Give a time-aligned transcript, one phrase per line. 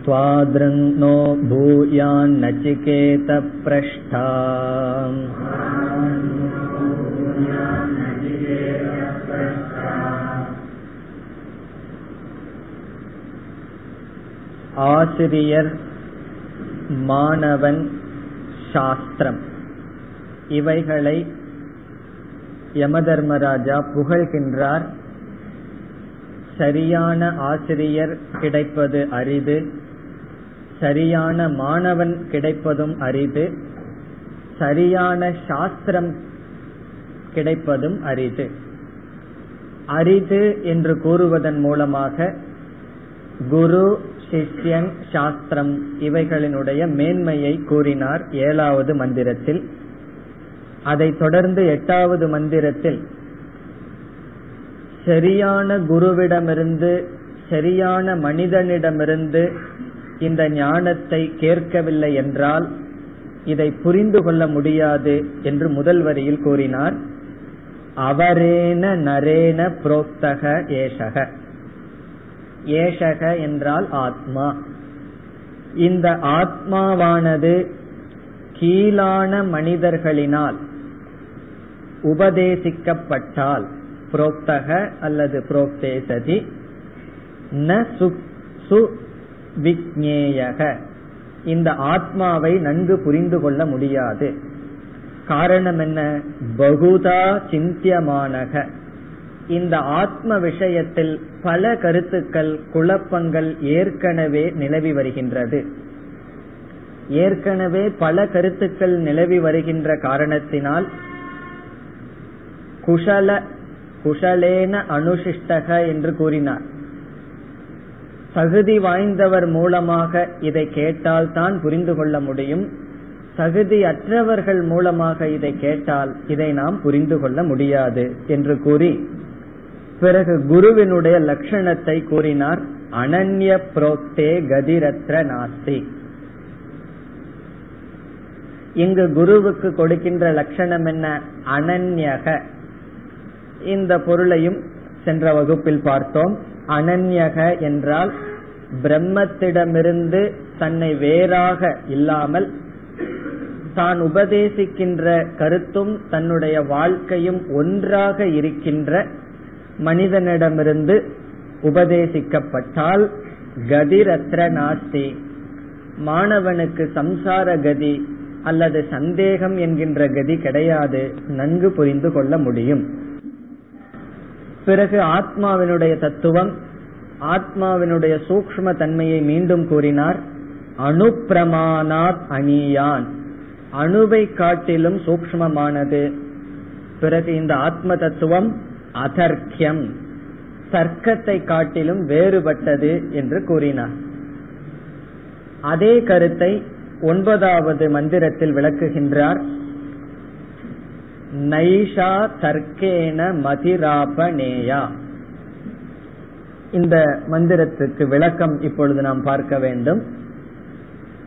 [0.06, 1.16] त्वादृङ्नो
[1.52, 4.26] भूयान्नचिकेतपृष्ठा
[14.90, 15.72] ஆசிரியர்
[17.08, 17.82] மாணவன்
[18.72, 19.42] சாஸ்திரம்
[20.49, 21.33] இவைகளை
[22.75, 24.83] யமதர்மராஜா புகழ்கின்றார்.
[26.59, 29.67] சரியான ஆசிரியர் கிடைப்பது அரிது.
[30.81, 33.53] சரியான மாணவன் கிடைப்பதும் அரிது.
[34.59, 36.15] சரியான சாஸ்திரம்
[37.35, 38.51] கிடைப்பதும் அரிது.
[39.87, 42.35] அரிது என்று கூறுவதன் மூலமாக
[43.49, 49.71] குரு சிஷ்யன் சாஸ்திரம் இவைகளினுடைய மேன்மையை கூறினார் ஏழாவது மந்திரத்தில்.
[50.85, 53.09] அதை தொடர்ந்து எட்டாவது மந்திரத்தில்
[55.05, 57.05] சரியான குருவிடமிருந்து
[57.51, 59.53] சரியான மனிதனிடமிருந்து
[60.19, 62.69] இந்த ஞானத்தை கேட்கவில்லை என்றால்
[63.45, 66.93] இதை புரிந்து கொள்ள முடியாது என்று முதல் வரியில் கூறினார்.
[67.97, 71.27] அவரேன நரேன புரோக்தக ஏஷக.
[72.65, 74.57] ஏஷக என்றால் ஆத்மா.
[75.75, 77.67] இந்த ஆத்மாவானது
[78.53, 80.55] கீழான மனிதர்களினால்
[82.03, 83.65] உபதேசிக்கப்பட்டால்
[84.13, 86.47] புரோக்தக அல்லது புரோக்தேசதி
[87.53, 87.85] ந
[88.71, 88.87] சு
[89.63, 90.77] விக்னேயக
[91.45, 94.35] இந்த ஆத்மாவை நன்கு புரிந்து கொள்ள முடியாது.
[95.27, 96.21] காரணம் என்ன?
[96.59, 98.69] பகுதா சிந்தியமானக.
[99.49, 105.65] இந்த ஆத்ம விஷயத்தில் பல கருத்துக்கள் குழப்பங்கள் ஏற்கனவே நிலவி வருகின்றது.
[107.09, 110.89] ஏற்கனவே பல கருத்துக்கள் நிலவி வருகின்ற காரணத்தினால்
[112.89, 113.43] குஷல
[114.05, 116.63] குஷலேன அனுசிஷ்டக என்று கூறினார்.
[118.35, 122.69] தகுதி வாய்ந்தவர் மூலமாக இதை கேட்டால் தான் புரிந்து கொள்ள முடியும்.
[123.37, 129.09] தகுதி அற்றவர்கள் மூலமாக இதை கேட்டால் இதை நாம் புரிந்து கொள்ள முடியாது என்று கூறி
[130.01, 132.59] பிறகு குருவினுடைய லட்சணத்தை கூறினார்
[132.91, 135.79] அனன்ய புரோக்தே கதிரத்ர நாஸ்தி.
[138.75, 141.21] இங்கு குருவுக்கு கொடுக்கின்ற லட்சணம் என்ன?
[141.57, 142.43] அனன்யக.
[143.65, 144.57] இந்த பொருளையும்
[145.05, 146.39] சென்ற வகுப்பில் பார்த்தோம்.
[146.69, 148.13] அனன்யக என்றால்
[148.83, 152.53] பிரம்மத்திடமிருந்து தன்னை வேறாக இல்லாமல்
[153.75, 159.07] தான் உபதேசிக்கின்ற கருத்தும் தன்னுடைய வாழ்க்கையும் ஒன்றாக இருக்கின்ற
[159.85, 161.03] மனிதனிடமிருந்து
[161.63, 163.11] உபதேசிக்கப்பட்டால்
[163.69, 165.17] கதிரத்ர நாஸ்தி.
[166.07, 168.09] மாணவனுக்கு சம்சார கதி
[168.43, 171.15] அல்லது சந்தேகம் என்கின்ற கதி கிடையாது.
[171.29, 173.07] நன்கு புரிந்து கொள்ள முடியும்.
[174.69, 176.53] பிறகு ஆத்மாவினுடைய தத்துவம்
[177.21, 180.19] ஆத்மாவினுடைய சூக்ம தன்மையை மீண்டும் கூறினார்
[180.79, 183.07] அணுப்பிரமானாத் அணியான்.
[183.83, 186.03] அணுவை காட்டிலும் சூக்மமானது
[187.01, 188.49] பிறகு இந்த ஆத்ம தத்துவம்
[188.95, 189.83] அதர்க்கியம்.
[190.73, 193.95] தர்க்கத்தை காட்டிலும் வேறுபட்டது என்று கூறினார்.
[195.61, 196.63] அதே கருத்தை
[197.01, 199.41] ஒன்பதாவது மந்திரத்தில் விளக்குகின்றார்.
[201.35, 204.89] நைஷா தர்க்கேன மதிராபனேயா.
[206.73, 210.03] இந்த மந்திரத்துக்கு விளக்கம் இப்பொழுது நாம் பார்க்க வேண்டும்.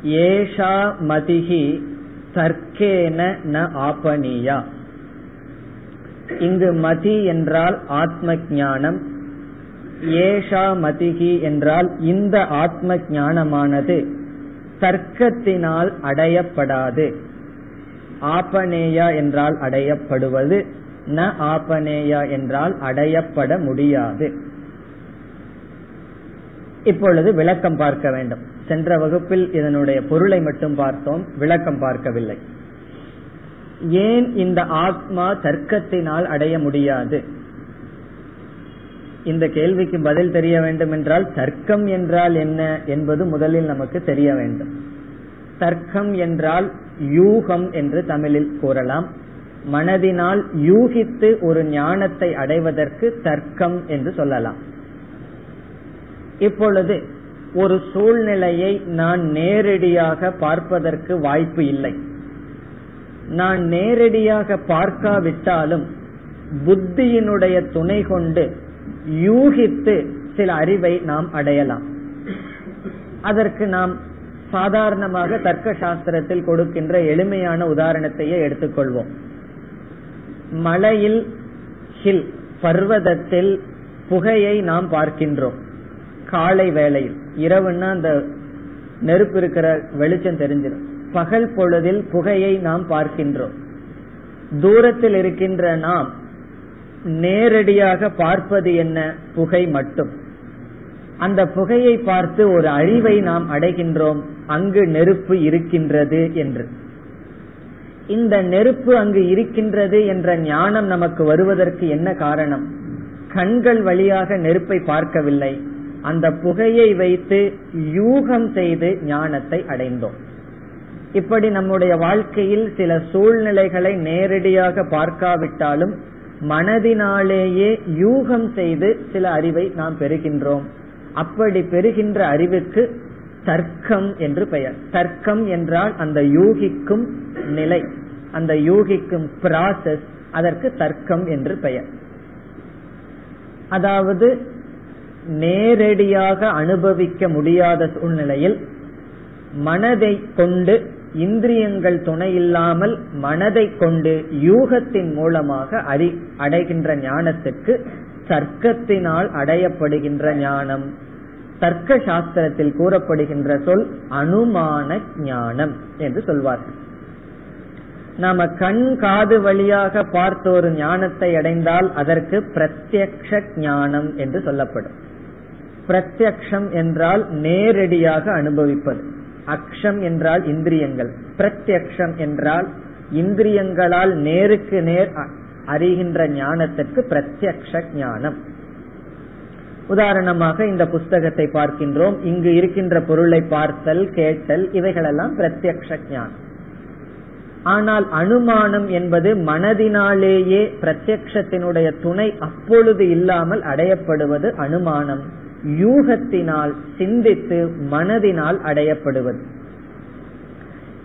[0.04, 1.84] ஏஷா மதிகி
[2.34, 4.64] தர்க்கேன ந ஆபனியா.
[6.40, 9.02] இங்கு மதி என்றால் ஆத்ம ஞானம்
[10.02, 14.06] ஏஷா மதிகி என்றால் இந்த ஆத்ம ஞானமானது
[14.80, 17.16] தர்க்கத்தினால் அடையப்படாது.
[18.22, 20.66] ஆபனேயா என்றால் அடையப்படுவது
[21.08, 24.34] ந ஆபனேயா என்றால் அடையப்பட முடியாது.
[26.84, 28.40] இப்பொழுது விளக்கம் பார்க்க வேண்டும்.
[28.68, 32.38] சென்ற வகுப்பில் இதனுடைய பொருளை மட்டும் பார்த்தோம் விளக்கம் பார்க்கவில்லை.
[33.88, 37.24] ஏன் இந்த ஆத்மா தர்க்கத்தினால் அடைய முடியாது?
[39.24, 44.70] இந்த கேள்விக்கு பதில் தெரிய வேண்டும் என்றால் தர்க்கம் என்றால் என்ன என்பது முதலில் நமக்கு தெரிய வேண்டும்.
[45.58, 46.72] தர்க்கம் என்றால்
[47.02, 49.08] யூகம் என்று தமிழில் கூறலாம்.
[49.74, 54.56] மனதினால் யூகித்து ஒரு ஞானத்தை அடைவதற்கு தர்க்கம் என்று சொல்லலாம்.
[56.40, 57.04] இப்பொழுது
[57.54, 61.94] ஒரு சூழ்நிலையை நான் நேரடியாக பார்ப்பதற்கு வாய்ப்பு இல்லை.
[63.28, 65.86] நான் நேரடியாக பார்க்காவிட்டாலும்
[66.66, 68.58] புத்தியினுடைய துணை கொண்டு
[69.10, 71.86] யூகித்து சில அறிவை நாம் அடையலாம்.
[73.22, 73.98] அதற்கு நாம்
[74.52, 79.08] சாதாரணமாக தர்க்க சாஸ்திரத்தில் கொடுக்கின்ற எளிமையான உதாரணத்தையே எடுத்துக்கொள்வோம்.
[80.52, 81.36] மலையில்
[82.04, 83.60] ஹில் பர்வதத்தில்
[84.10, 85.54] புகையை நாம் பார்க்கின்றோம்.
[86.26, 87.16] காலை வேளையில்.
[87.38, 88.24] இரவுன்னா அந்த
[89.02, 90.84] நெருப்பு இருக்கிற வெளிச்சம் தெரிஞ்சிடும்.
[91.12, 93.54] பகல் பொழுதில் புகையை நாம் பார்க்கின்றோம்.
[94.60, 96.10] தூரத்தில் இருக்கின்ற நாம்
[97.04, 99.16] நேரடியாக பார்ப்பது என்ன?
[99.36, 100.10] புகை மட்டும்.
[101.18, 104.22] அந்த புகையை பார்த்து ஒரு அழிவை நாம் அடைகின்றோம்.
[104.54, 106.66] அங்கு நெருப்பு இருக்கின்றது என்று.
[108.08, 112.66] இந்த நெருப்பு அங்கு இருக்கின்றது என்ற ஞானம் நமக்கு வருவதற்கு என்ன காரணம்?
[113.34, 115.54] கண்கள் வழியாக நெருப்பை பார்க்கவில்லை.
[116.02, 117.40] அந்த புகையை வைத்து
[117.98, 120.18] யூகம் செய்து ஞானத்தை அடைந்தோம்.
[121.14, 125.94] இப்படி நம்முடைய வாழ்க்கையில் சில சூழ்நிலைகளை நேரடியாக பார்க்காவிட்டாலும்
[126.50, 127.72] மனதினாலேயே
[128.02, 130.66] யூகம் செய்து சில அறிவை நாம் பெறுகின்றோம்.
[131.14, 132.84] அப்படி பெறுகின்ற அறிவுக்கு
[133.46, 134.76] தர்க்கம் என்று பெயர்.
[134.92, 137.06] தர்க்கம் என்றால் அந்த யூகிக்கும்
[137.50, 137.82] நிலை
[138.32, 141.88] அந்த யூகிக்கும் ப்ராசஸ் அதற்கு தர்க்கம் என்று பெயர்.
[143.70, 144.28] அதாவது
[145.28, 148.58] நேரடியாக அனுபவிக்க முடியாத சூழ்நிலையில்
[149.54, 150.76] மனதை கொண்டு
[151.14, 155.80] இந்திரியங்கள் துணை இல்லாமல் மனதை கொண்டு யூகத்தின் மூலமாக
[156.38, 157.74] அடைகின்ற ஞானத்துக்கு
[158.28, 160.86] தர்க்கத்தினால் அடையப்படுகின்ற ஞானம்.
[161.64, 163.84] தர்க்க சாஸ்திரத்தில் கூறப்படுகின்ற சொல்
[164.22, 166.78] அனுமான ஞானம் என்று சொல்வார்கள்.
[168.18, 174.98] நாம கண் காது வழியாக பார்த்த ஒரு ஞானத்தை அடைந்தால் அதற்கு பிரத்யக்ஷ ஞானம் என்று சொல்லப்படும்.
[175.88, 179.02] பிரத்யக்ஷம் என்றால் நேரடியாக அனுபவிப்பது.
[179.48, 181.12] அக்ஷம் என்றால் இந்திரியங்கள்.
[181.38, 182.68] பிரத்யக்ஷம் என்றால்
[183.14, 185.12] இந்திரியங்களால் நேருக்கு நேர்
[185.66, 188.38] அறிகின்ற ஞானத்திற்கு பிரத்யக்ஷ ஞானம்.
[189.88, 192.20] உதாரணமாக இந்த புஸ்தகத்தை பார்க்கின்றோம்.
[192.24, 196.40] இங்கு இருக்கின்ற பொருளை பார்த்தல் கேட்டல் இவைகளெல்லாம் பிரத்யக்ஷ ஞானம்.
[197.64, 205.22] ஆனால் அனுமானம் என்பது மனதினாலேயே பிரத்யக்ஷத்தினுடைய துணை அப்பொழுது இல்லாமல் அடையப்படுவது அனுமானம்.
[205.66, 209.40] யூகத்தினால் சிந்தித்து மனதினால் அடையப்படுவது.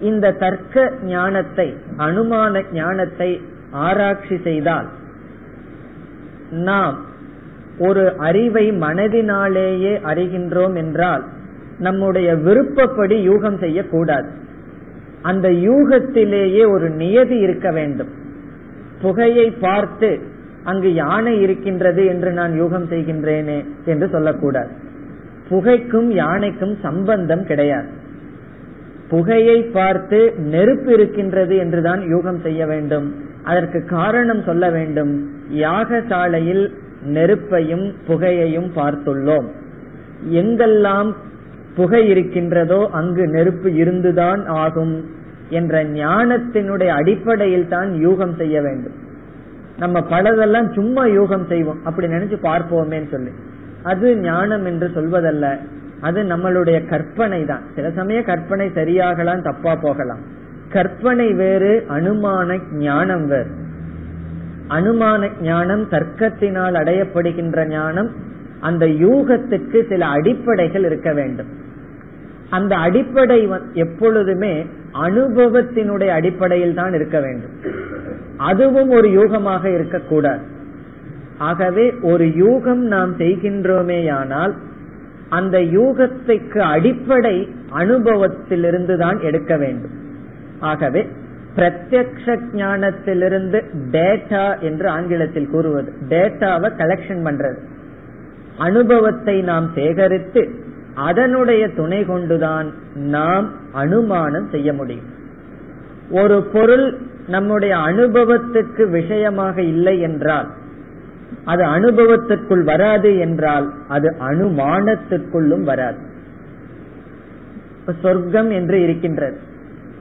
[0.00, 4.87] இந்த தர்க்க ஞானத்தை அனுமான ஞானத்தை ஆராய்ச்சி செய்தால்
[6.50, 6.97] நாம்
[7.78, 11.25] ஒரு அறிவை மனதினாலேயே அறிகின்றோம் என்றால்
[11.78, 14.28] நம்முடைய விருப்பப்படி யூகம் செய்யக்கூடாது.
[15.23, 18.09] அந்த யூகத்திலேயே ஒரு நியதி இருக்க வேண்டும்.
[19.02, 20.18] புகையை பார்த்து
[20.64, 24.68] அங்கு யானை இருக்கின்றது என்று நான் யூகம் செய்கின்றேனே என்று சொல்லக்கூடாது.
[25.50, 27.87] புகைக்கும் யானைக்கும் சம்பந்தம் கிடையாது.
[29.09, 33.14] புகையை பார்த்து நெருப்பு இருக்கின்றது என்றுதான் யூகம் செய்ய வேண்டும்.
[33.42, 35.30] அதற்கு காரணம் சொல்ல வேண்டும்.
[35.50, 36.73] யாகசாலையில்
[37.05, 39.47] நெருப்பையும் புகையையும் பார்த்துள்ளோம்.
[40.31, 41.15] எங்கெல்லாம்
[41.76, 45.05] புகை இருக்கின்றதோ அங்கு நெருப்பு இருந்துதான் ஆகும்
[45.49, 48.93] என்ற ஞானத்தினுடைய அடிப்படையில் தான் யூகம் செய்ய வேண்டும்.
[49.79, 51.79] நம்ம பலதெல்லாம் சும்மா யூகம் செய்வோம்.
[51.85, 53.31] அப்படி நினைச்சு பார்ப்போமேன்னு சொல்லி.
[53.83, 55.59] அது ஞானம் என்று சொல்வதல்ல.
[56.00, 57.62] அது நம்மளுடைய கற்பனை தான்.
[57.75, 60.19] சில சமய கற்பனை சரியாகலாம் தப்பா போகலாம்.
[60.69, 63.50] கற்பனை வேறு அனுமான ஞானம் வேறு.
[64.69, 68.11] அனுமான ஞானம் தர்க்கத்தினால் அடையப்படுகின்ற ஞானம்
[68.61, 71.47] அந்த யூகத்துக்கு சில அடிப்படைகள் இருக்க வேண்டும்.
[72.51, 77.51] அந்த அடிப்படை எப்பொழுதுமே அனுபவத்தினுடைய அடிப்படையில் தான் இருக்க வேண்டும்.
[78.37, 80.41] அதுவும் ஒரு யூகமாக இருக்கக்கூடாது.
[81.39, 84.55] ஆகவே ஒரு யூகம் நாம் செய்கின்றோமேயானால்
[85.29, 89.95] அந்த யூகத்துக்கு அடிப்படை அனுபவத்திலிருந்து தான் எடுக்க வேண்டும்.
[90.61, 91.07] ஆகவே
[91.57, 95.93] பிரத்யக்ஷ ஞானத்திலிருந்து டேட்டா என்று ஆங்கிலத்தில் கூறுவது.
[96.09, 97.59] டேட்டாவை கலெக்ஷன் பண்றது.
[98.59, 100.51] அனுபவத்தை நாம் சேகரித்து
[100.95, 105.05] அதனுடைய துணை கொண்டுதான் நாம் அனுமானம் செய்ய முடியும்.
[106.11, 106.99] ஒரு பொருள்
[107.29, 110.49] நம்முடைய அனுபவத்துக்கு விஷயமாக இல்லை என்றால்
[111.45, 115.99] அது அனுபவத்திற்குள் வராது என்றால் அது அனுமானத்திற்குள்ளும் வராது.
[118.03, 119.39] சொர்க்கம் என்று இருக்கின்றது.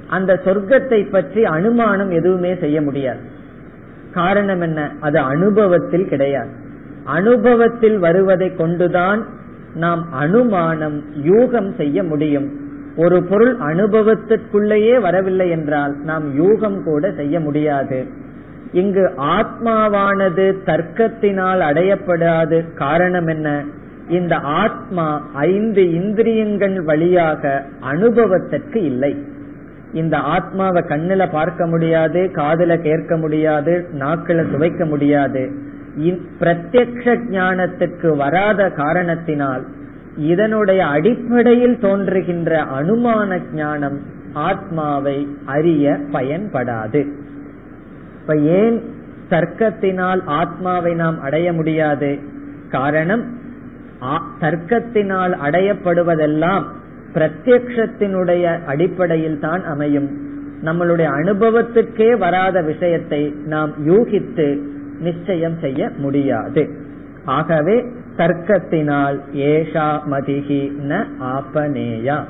[0.10, 3.20] அந்த சொர்க்கத்தை பற்றி அனுமானம் எதுவுமே செய்ய முடியாது.
[4.14, 4.92] காரணம் என்ன?
[5.00, 6.50] அது அனுபவத்தில் கிடையாது.
[7.04, 9.26] அனுபவத்தில் வருவதை கொண்டுதான்
[9.76, 12.52] நாம் அனுமானம் யூகம் செய்ய முடியும்.
[12.96, 18.06] ஒரு பொருள் அனுபவத்திற்குள்ளேயே வரவில்லை என்றால் நாம் யூகம் கூட செய்ய முடியாது.
[18.72, 22.74] இங்கு ஆத்மாவானது தர்க்கத்தினால் அடையப்படாது.
[22.74, 23.64] காரணம் என்ன?
[24.10, 29.26] இந்த ஆத்மா ஐந்து இந்திரியங்கள் வழியாக அனுபவத்திற்கு இல்லை.
[29.96, 35.44] இந்த ஆத்மாவை கண்ணுல பார்க்க முடியாது காதுல கேட்க முடியாது நாக்கில சுவைக்க முடியாது.
[36.40, 39.64] பிரத்யக்ஷ ஞானத்துக்கு வராத காரணத்தினால்
[40.32, 43.98] இதனுடைய அடிப்படையில் தோன்றுகின்ற அனுமான ஞானம்
[44.50, 47.02] ஆத்மாவை அறிய பயன்படாது.
[48.20, 48.78] இப்ப ஏன்
[49.30, 52.12] தர்க்கத்தினால் ஆத்மாவை நாம் அடைய முடியாது?
[52.70, 53.24] காரணம்
[54.42, 56.66] தர்க்கத்தினால் அடையப்படுவதெல்லாம்
[57.16, 60.10] பிரத்யக்ஷத்தினுடைய அடிப்படையில் தான் அமையும்.
[60.64, 64.60] நம்மளுடைய அனுபவத்துக்கே வராத விஷயத்தை நாம் யூகித்து
[65.00, 66.70] நிச்சயம் செய்ய முடியாது.
[67.26, 67.86] ஆகவே
[68.18, 72.24] தர்க்கத்தினால் ஏஷா மதிகி ந ஆபனேயா.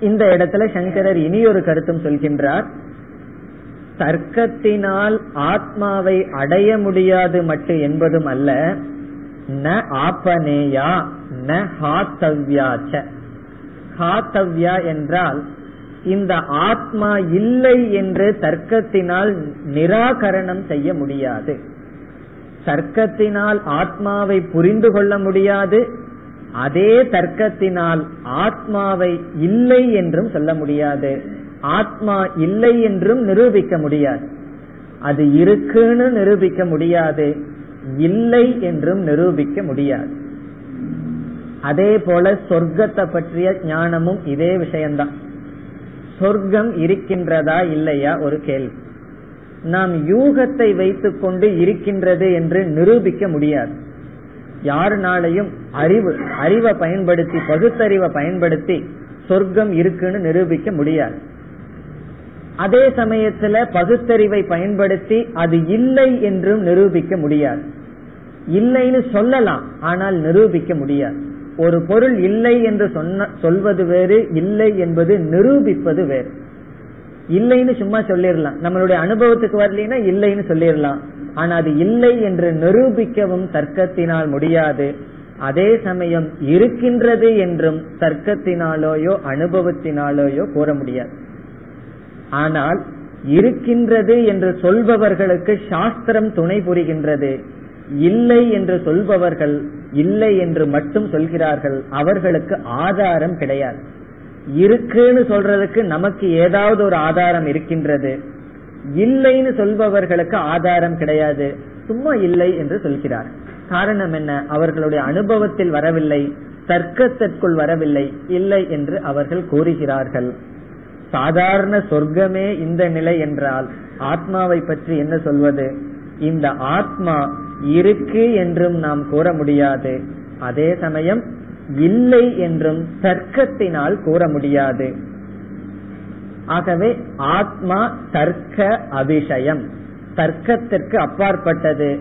[0.00, 2.64] இந்த இடத்துல சங்கரர் இனி ஒரு கருத்தும் சொல்கின்றார்.
[3.98, 8.74] தர்க்கத்தினால் ஆத்மாவை அடைய முடியாது மட்டும் என்பதும் அல்ல.
[9.50, 11.04] ந ஆப்பனேயா
[11.46, 13.02] ந ஹாத்தவ்யாச்ச
[13.98, 15.44] ஹாத்தவ்யா என்றால்
[16.04, 19.36] இந்த ஆத்மா இல்லை என்று தர்க்கத்தினால்
[19.74, 21.58] நிராகரணம் செய்ய முடியாது.
[22.64, 25.88] தர்க்கத்தினால் ஆத்மாவை புரிந்து கொள்ள முடியாது.
[26.52, 31.22] அதே தர்க்கத்தினால் ஆத்மாவை இல்லை என்றும் சொல்ல முடியாது.
[31.60, 34.28] ஆத்மா இல்லை என்றும் நிரூபிக்க முடியாது.
[35.00, 37.36] அது இருக்குன்னு நிரூபிக்க முடியாது.
[37.96, 40.19] இல்லை என்றும் நிரூபிக்க முடியாது.
[41.62, 45.10] அதே போல சொர்க்கத்தை பற்றிய ஞானமும் இதே விஷயம்தான்.
[46.18, 48.18] சொர்க்கம் இருக்கின்றதா இல்லையா?
[48.18, 48.72] ஒரு கேள்வி.
[49.62, 53.72] நாம் யூகத்தை வைத்துக் கொண்டு இருக்கின்றது என்று நிரூபிக்க முடியாது.
[54.64, 58.84] யாருனாலையும் அறிவு அறிவை பயன்படுத்தி பகுத்தறிவை பயன்படுத்தி
[59.28, 61.18] சொர்க்கம் இருக்குன்னு நிரூபிக்க முடியாது.
[62.56, 67.62] அதே சமயத்துல பகுத்தறிவை பயன்படுத்தி அது இல்லை என்றும் நிரூபிக்க முடியாது.
[68.50, 71.28] இல்லைன்னு சொல்லலாம் ஆனால் நிரூபிக்க முடியாது.
[71.56, 76.30] ஒரு பொருள் இல்லை என்று சொன்ன சொல்வது வேறு இல்லை என்பது நிரூபிப்பது வேறு.
[77.28, 78.56] இல்லைன்னு சும்மா சொல்லிடலாம்.
[78.62, 80.98] நம்மளுடைய அனுபவத்துக்கு வரலீங்கன்னா இல்லைன்னு சொல்லிடலாம்.
[81.34, 84.94] ஆனா அது இல்லை என்று நிரூபிக்கவும் தர்க்கத்தினால் முடியாது.
[85.38, 91.10] அதே சமயம் இருக்கின்றது என்றும் தர்க்கத்தினாலோயோ அனுபவத்தினாலோயோ கூற முடியாது.
[92.30, 92.80] ஆனால்
[93.24, 97.40] இருக்கின்றது என்று சொல்பவர்களுக்கு சாஸ்திரம் துணை புரிகின்றது.
[97.90, 103.78] இல்லை என்று சொல்பவர்கள் இல்லை என்று மட்டும் சொல்கிறார்கள் அவர்களுக்கு ஆதாரம் கிடையாது.
[104.46, 108.18] இருக்குன்னு சொல்றதுக்கு நமக்கு ஏதாவது ஒரு ஆதாரம் இருக்கின்றது.
[108.96, 111.56] இல்லைன்னு சொல்பவர்களுக்கு ஆதாரம் கிடையாது.
[111.86, 113.26] சும்மா இல்லை என்று சொல்கிறார்.
[113.68, 114.44] காரணம் என்ன?
[114.48, 116.34] அவர்களுடைய அனுபவத்தில் வரவில்லை
[116.66, 120.34] தர்க்கத்திற்குள் வரவில்லை இல்லை என்று அவர்கள் கூறுகிறார்கள்.
[121.10, 123.68] சாதாரண சொர்க்கமே இந்த நிலை என்றால்
[123.98, 125.76] ஆத்மாவை பற்றி என்ன சொல்வது?
[126.18, 130.00] இந்த ஆத்மா இருக்கு என்றும் நாம் கூற முடியாது.
[130.38, 131.22] அதே சமயம்
[131.76, 134.94] இல்லை என்றும் தர்க்கத்தினால் கூற முடியாது.
[136.46, 139.60] ஆகவே ஆத்மா தர்க்க அபிஷயம்.
[140.16, 142.00] தர்க்கத்திற்கு அப்பாற்பட்டது.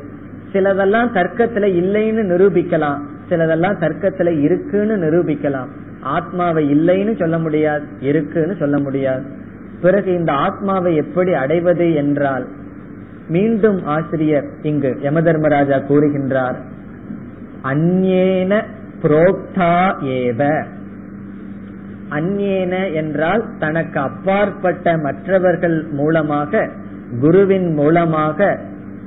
[0.54, 3.00] சிலதெல்லாம் தர்க்கத்துல இல்லைன்னு நிரூபிக்கலாம்.
[3.30, 5.68] சிலதெல்லாம் தர்க்கத்துல இருக்குன்னு நிரூபிக்கலாம்.
[6.02, 9.24] ஆத்மாவை இல்லைன்னு சொல்ல முடியாது இருக்குன்னு சொல்ல முடியாது.
[9.82, 12.48] பிறகு இந்த ஆத்மாவை எப்படி அடைவது என்றால்
[13.30, 16.58] மீண்டும் ஆசிரியர் இங்கு யமதர்மராஜா கூறுகின்றார்.
[17.64, 18.62] அந்நேன
[19.02, 19.74] புரோக்தா
[20.14, 20.42] ஏவ.
[22.10, 26.70] அந்நேன என்றால் தனக்கு அப்பாற்பட்ட மற்றவர்கள் மூலமாக
[27.20, 28.58] குருவின் மூலமாக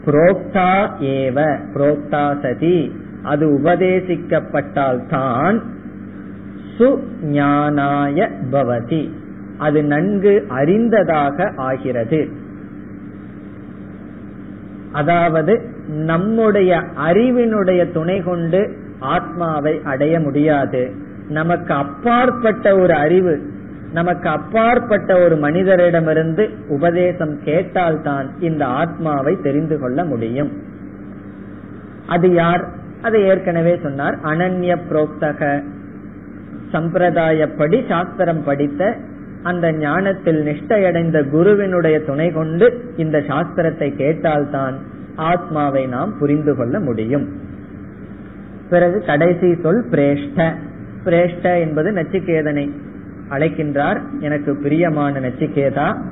[0.06, 0.70] புரோக்தா
[1.14, 1.38] ஏவ
[1.74, 2.76] புரோக்தா சதி
[3.22, 5.58] அது உபதேசிக்கப்பட்டால் தான்
[6.78, 9.02] சுஞானாய பவதி.
[9.58, 12.20] அது நன்கு அறிந்ததாக ஆகிறது.
[14.92, 20.92] அதாவது நம்முடைய அறிவினுடைய துணை கொண்டு ஆத்மாவை அடைய முடியாது.
[21.28, 23.50] நமக்கு அப்பாற்பட்ட ஒரு அறிவு
[23.92, 30.52] நமக்கு அப்பாற்பட்ட ஒரு மனிதரிடமிருந்து உபதேசம் கேட்டால்தான் இந்த ஆத்மாவை தெரிந்து கொள்ள முடியும்.
[32.06, 32.68] அது யார்?
[33.02, 35.62] அதை ஏற்கனவே சொன்னார் அனன்ய புரோக்தக.
[36.72, 38.96] சம்பிரதாயப்படி சாஸ்திரம் படித்த
[39.42, 44.74] அந்த ஞானத்தில் நிஷ்டையடைந்த குருவினுடைய துணை கொண்டு இந்த சாஸ்திரத்தை கேட்டால்தான்
[45.16, 47.28] ஆத்மாவை நாம் புரிந்து கொள்ள முடியும்.
[48.70, 50.54] பிறகு கடைசி சொல் பிரேஷ்ட.
[51.04, 52.70] பிரேஷ்ட என்பது நச்சிகேதனை
[53.30, 54.00] அழைக்கின்றார்.
[54.20, 56.02] எனக்கு பிரியமான நச்சிகேதா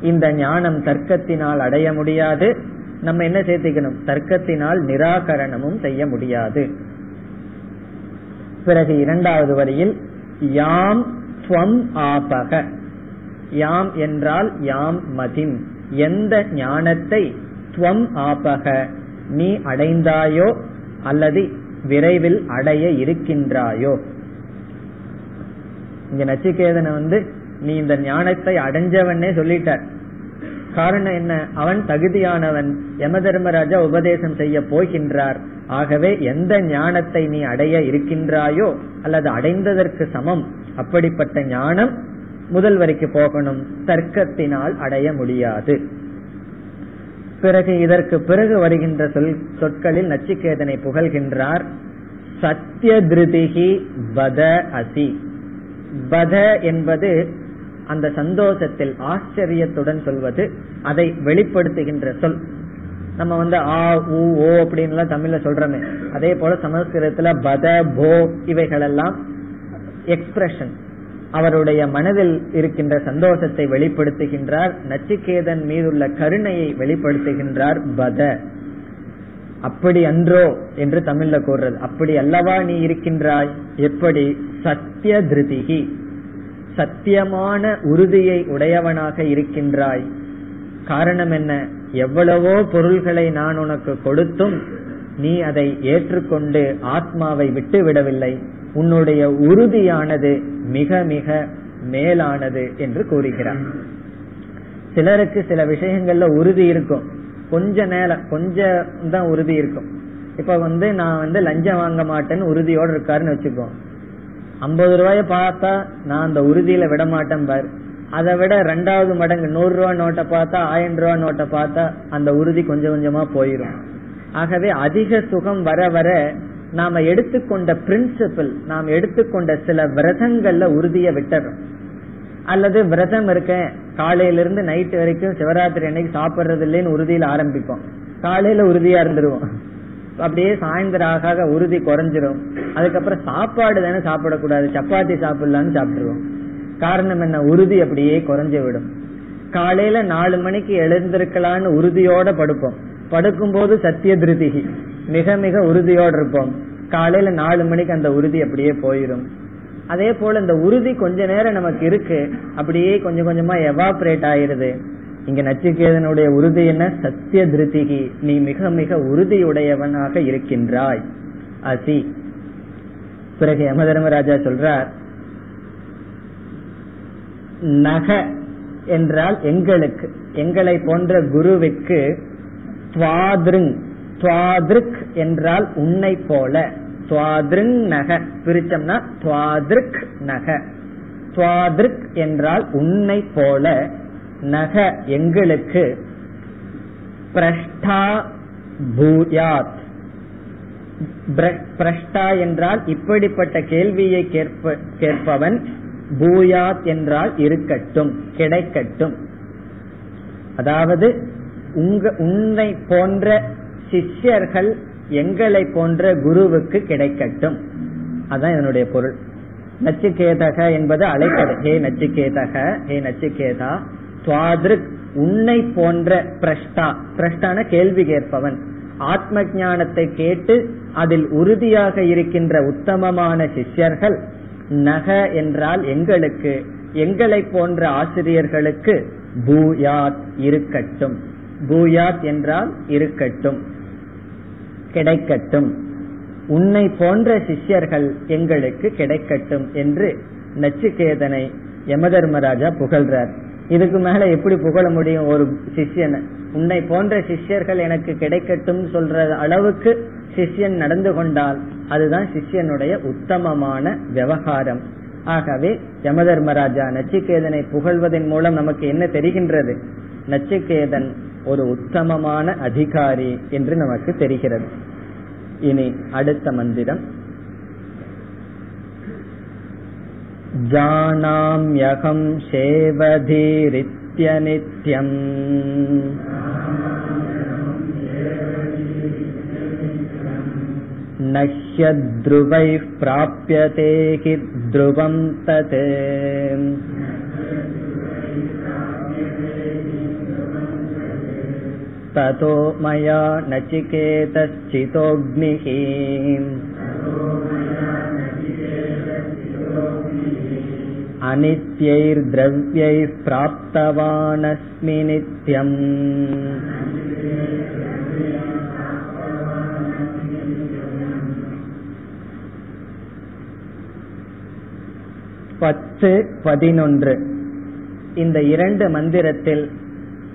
[0.00, 2.56] இந்த ஞானம் தர்க்கத்தினால் அடைய முடியாது.
[3.02, 3.96] நம்ம என்ன சேர்த்துக்கணும்?
[4.06, 6.70] தர்க்கத்தினால் நிராகரணமும் செய்ய முடியாது.
[8.64, 10.00] பிறகு இரண்டாவது வரியில்
[10.40, 11.18] யாம்
[11.50, 12.64] துவம் ஆபக.
[13.50, 15.64] யாம் என்றால் யாம் மதிம்.
[15.90, 17.34] எந்த ஞானத்தை
[17.76, 18.86] துவம் ஆபக
[19.28, 20.56] நீ அடைந்தாயோ
[21.02, 21.48] அல்லது
[21.82, 24.00] விரைவில் அடைய இருக்கின்றாயோ.
[26.10, 27.26] இங்க நச்சிகேதனை வந்து
[27.60, 29.82] நீ இந்த ஞானத்தை அடைஞ்சவன்னே சொல்லிட்டார்.
[30.74, 31.46] காரணம் என்ன?
[31.54, 32.76] அவன் தகுதியானவன்.
[32.96, 35.36] யம தர்மராஜா உபதேசம் செய்ய போகின்றார்.
[35.66, 41.98] ஆகவே எந்த ஞானத்தை நீ அடைய இருக்கின்றாயோ அல்லது அடைந்ததற்கு சமம் அப்படிப்பட்ட ஞானம்
[42.48, 43.66] முதல் வரைக்கு போகணும்.
[43.86, 45.80] தர்க்கத்தினால் அடைய முடியாது.
[47.40, 51.64] பிறகு இதற்கு பிறகு வருகின்ற சொல் சொற்களில் நச்சிகேதனை புகழ்கின்றார்.
[52.40, 55.16] சத்திய திருதிகி பத அசி
[56.10, 57.28] பத என்பது
[57.86, 60.50] அந்த சந்தோஷத்தில் ஆச்சரியத்துடன் சொல்வது
[60.82, 62.38] அதை வெளிப்படுத்துகின்ற சொல்.
[63.16, 66.12] நம்ம வந்து ஆ ஊ ஓ அப்படின்னு தமிழ்ல சொல்றோமே.
[66.12, 69.18] அதே போல சமஸ்கிருதத்துல பத போ இவைகள் எல்லாம்
[70.06, 70.70] எக்ஸ்பிரஷன்
[71.30, 78.38] அவருடைய மனதில் இருக்கின்ற சந்தோஷத்தை வெளிப்படுத்துகின்றார் நச்சிகேதன் மீதுள்ள கருணையை வெளிப்படுத்துகின்றார் பத.
[79.60, 81.76] அப்படி அன்றோ என்று தமிழ்ல கூறுறது.
[81.76, 83.48] அப்படி அல்லவா நீ இருக்கின்றாய்?
[83.76, 84.36] எப்படி?
[84.62, 85.88] சத்திய திருதிகி
[86.76, 90.04] சத்தியமான உறுதியை உடையவனாக இருக்கின்றாய்.
[90.84, 91.66] காரணம் என்ன?
[91.92, 94.62] எவ்வளவோ பொருள்களை நான் உனக்கு கொடுத்தும்
[95.18, 98.38] நீ அதை ஏற்றுக்கொண்டு ஆத்மாவை விட்டு விடவில்லை
[98.74, 101.46] உன்னுடைய உறுதியானது மிக மிக
[101.82, 103.56] மேலானது என்று கூறுகிறார்.
[104.94, 107.02] சிலருக்கு சில விஷயங்கள்ல உறுதி இருக்கும்.
[107.50, 109.88] கொஞ்ச நேரம் கொஞ்சம் தான் உறுதி இருக்கும்.
[110.36, 113.66] இப்ப வந்து நான் வந்து லஞ்சம் வாங்க மாட்டேன்னு உறுதியோடு இருக்காருன்னு வச்சுக்கோ.
[114.60, 117.64] ஐம்பது ரூபாய பார்த்தா நான் அந்த உறுதியில விட மாட்டேன் பார்.
[118.10, 122.92] அதை விட ரெண்டாவது மடங்கு நூறு ரூபா நோட்டை பார்த்தா ஆயிரம் ரூபா நோட்டை பார்த்தா அந்த உறுதி கொஞ்சம்
[122.94, 123.76] கொஞ்சமா போயிடும்
[124.32, 126.34] ஆகவே அதிக சுகம் வர வர
[126.72, 131.54] நாம எடுத்துக்கொண்ட பிரின்சிபிள் நாம் எடுத்துக்கொண்ட சில விரதங்கள்ல உறுதிய விட்டுறோம்.
[132.44, 137.80] அல்லது விரதம் இருக்கேன் காலையில இருந்து நைட் வரைக்கும் சிவராத்திரி அன்னைக்கு சாப்பிடுறது இல்லைன்னு உறுதியில ஆரம்பிப்போம்.
[138.20, 139.46] காலையில உறுதியா இருந்துருவோம்.
[140.18, 142.38] அப்படியே சாயந்தரம் ஆக உறுதி குறைஞ்சிரும்.
[142.74, 144.68] அதுக்கப்புறம் சாப்பாடு தானே சாப்பிடக்கூடாது.
[144.68, 146.20] சப்பாத்தி சாப்பிடலான்னு சாப்பிட்டுருவோம்
[146.78, 147.42] காரணம் என்ன?
[147.42, 148.92] உறுதி அப்படியே குறைஞ்சு விடும்.
[149.50, 152.74] காலையில நாலு மணிக்கு எழுந்திருக்கலான்னு உறுதியோட படுப்போம்.
[153.08, 154.70] படுக்கும் போது சத்திய திருதிகி
[155.10, 156.54] மிக மிக உறுதியோடு இருப்போம்
[156.88, 159.26] காலையில நாலு மணிக்கு அந்த உறுதி அப்படியே போயிடும்
[159.86, 162.30] அதே போல இந்த உறுதி கொஞ்ச நேரம் நமக்கு இருக்கு.
[162.54, 164.76] அப்படியே கொஞ்சம் கொஞ்சமா எவாபரேட் ஆயிருது.
[165.24, 166.92] இங்க நச்சிகேதனுடைய உறுதி என்ன?
[167.02, 171.00] சத்திய திருத்திகி நீ மிக மிக உறுதியுடையவனாக இருக்கின்றாய்.
[171.64, 172.06] அசி.
[173.38, 174.86] பிறகு யம தர்மராஜா சொல்றார்
[177.60, 178.26] நக
[178.84, 182.18] என்றால் எங்களுக்கு எங்களை போன்ற குருவுக்கு
[182.94, 183.76] துவாதிருங்
[184.20, 186.70] துவாதிருக் என்றால் உன்னை போல.
[187.08, 188.20] துவாதிருங் நக.
[188.44, 190.60] பிரிச்சம்னா துவாதிருக் நக.
[191.34, 193.90] துவாதிருக் என்றால் உன்னை போல.
[194.40, 196.04] நக எங்களுக்கு
[197.34, 198.24] பிரஷ்டா
[198.98, 199.78] பூயாத்.
[201.78, 204.30] பிரஷ்டா என்றால் இப்படிப்பட்ட கேள்வியை
[204.98, 205.58] கேட்பவன்
[206.20, 209.14] பூயாத் என்றால் இருக்கட்டும் கிடைக்கட்டும்.
[210.56, 211.28] அதாவது
[211.74, 213.42] உங்க உன்னை போன்ற
[213.90, 214.76] சிஷ்யர்கள்
[215.08, 217.56] எங்களை போன்ற குருவுக்கு கிடைக்கட்டும்.
[218.30, 219.14] அதான் இதனுடைய பொருள்.
[219.84, 223.78] நச்சுக்கேதக என்பது அழைக்கிறது ஹே நச்சுக்கேதக ஹே நச்சுக்கேதா
[224.24, 226.96] துவாதிருக் உன்னை போன்ற பிரஷ்டா.
[227.16, 228.58] பிரஷ்டான கேள்வி கேட்பவன்.
[228.98, 234.18] ஆத்ம ஞானத்தை கேட்டு அதில் உறுதியாக இருக்கின்ற உத்தமமான சிஷ்யர்கள்
[234.68, 239.12] நக என்றால் எங்களுக்கு எங்களை போன்ற ஆசிரியர்களுக்கு
[239.46, 241.18] பூயாத் இருக்கட்டும்.
[241.68, 243.78] பூயாத் என்றால் இருக்கட்டும்.
[244.92, 245.70] கிடைக்கட்டும்.
[246.46, 250.18] உன்னை போன்ற சிஷ்யர்கள் எங்களுக்கு கிடைக்கட்டும் என்று
[250.60, 251.50] நச்சிகேதனை
[251.86, 253.30] யமதர்மராஜா புகழ்றார்.
[253.68, 255.26] இதுக்கு மேல எப்படி புகழ முடியும்?
[255.26, 256.20] ஒரு சிஷ்யனை.
[256.52, 264.80] உன்னை போன்ற சிஷ்யர்கள் எனக்கு கிடைக்கட்டும் சொல்ற அளவுக்கு சிஷ்யன் நடந்து கொண்டால் அதுதான் சிஷ்யனுடைய உத்தமமான விவகாரம்.
[265.24, 269.76] ஆகவே யமதர்மராஜா நச்சிகேதனை புகழ்வதன் மூலம் நமக்கு என்ன தெரிகின்றது?
[270.29, 271.09] நச்சிகேதன்
[271.43, 274.69] ஒரு உத்தமமான அதிகாரி என்று நமக்கு தெரிகிறது
[275.61, 277.03] இனி அடுத்த மந்திரம்
[280.65, 283.83] जानाम्यहं शेवधीरित्यनित्यम्
[291.25, 293.89] न ह्यद्रुवैः प्राप्यते
[294.23, 294.35] हि
[294.71, 295.75] ध्रुवं तत्
[302.15, 305.65] ततो मया नचिकेतश्चितोऽग्निः
[311.31, 315.75] अनित्यैर्द्रव्यैः प्राप्तवानस्मि नित्यम्
[325.59, 327.13] பத்து பதினொன்று
[328.15, 329.71] இந்த இரண்டு மந்திரத்தில்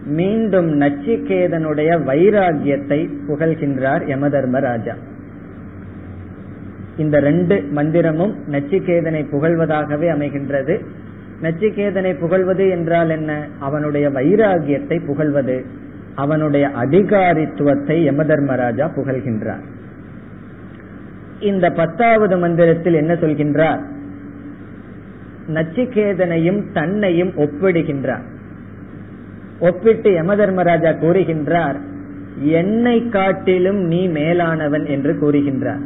[0.06, 4.94] மீண்டும் நச்சிகேதனுடைய வைராகியத்தை புகழ்கின்றார் யமதர்மராஜா.
[6.98, 10.86] இந்த ரெண்டு மந்திரமும் நச்சிகேதனை புகழ்வதாகவே அமைகின்றது.
[11.42, 13.48] நச்சிகேதனை புகழ்வது என்றால் என்ன?
[13.60, 15.66] அவனுடைய வைராகியத்தை புகழ்வது
[16.16, 19.64] அவனுடைய அதிகாரித்துவத்தை யமதர்மராஜா புகழ்கின்றார்.
[21.40, 23.82] இந்த பத்தாவது மந்திரத்தில் என்ன சொல்கின்றார்?
[25.48, 28.34] நச்சிகேதனையும் தன்னையும் ஒப்பிடுகின்றார்.
[29.60, 31.78] ஒப்பிட்டு யமதர்மராஜா கூறுகின்றார்
[32.60, 35.84] என்னை காட்டிலும் நீ மேலானவன் என்று கூறுகின்றார்.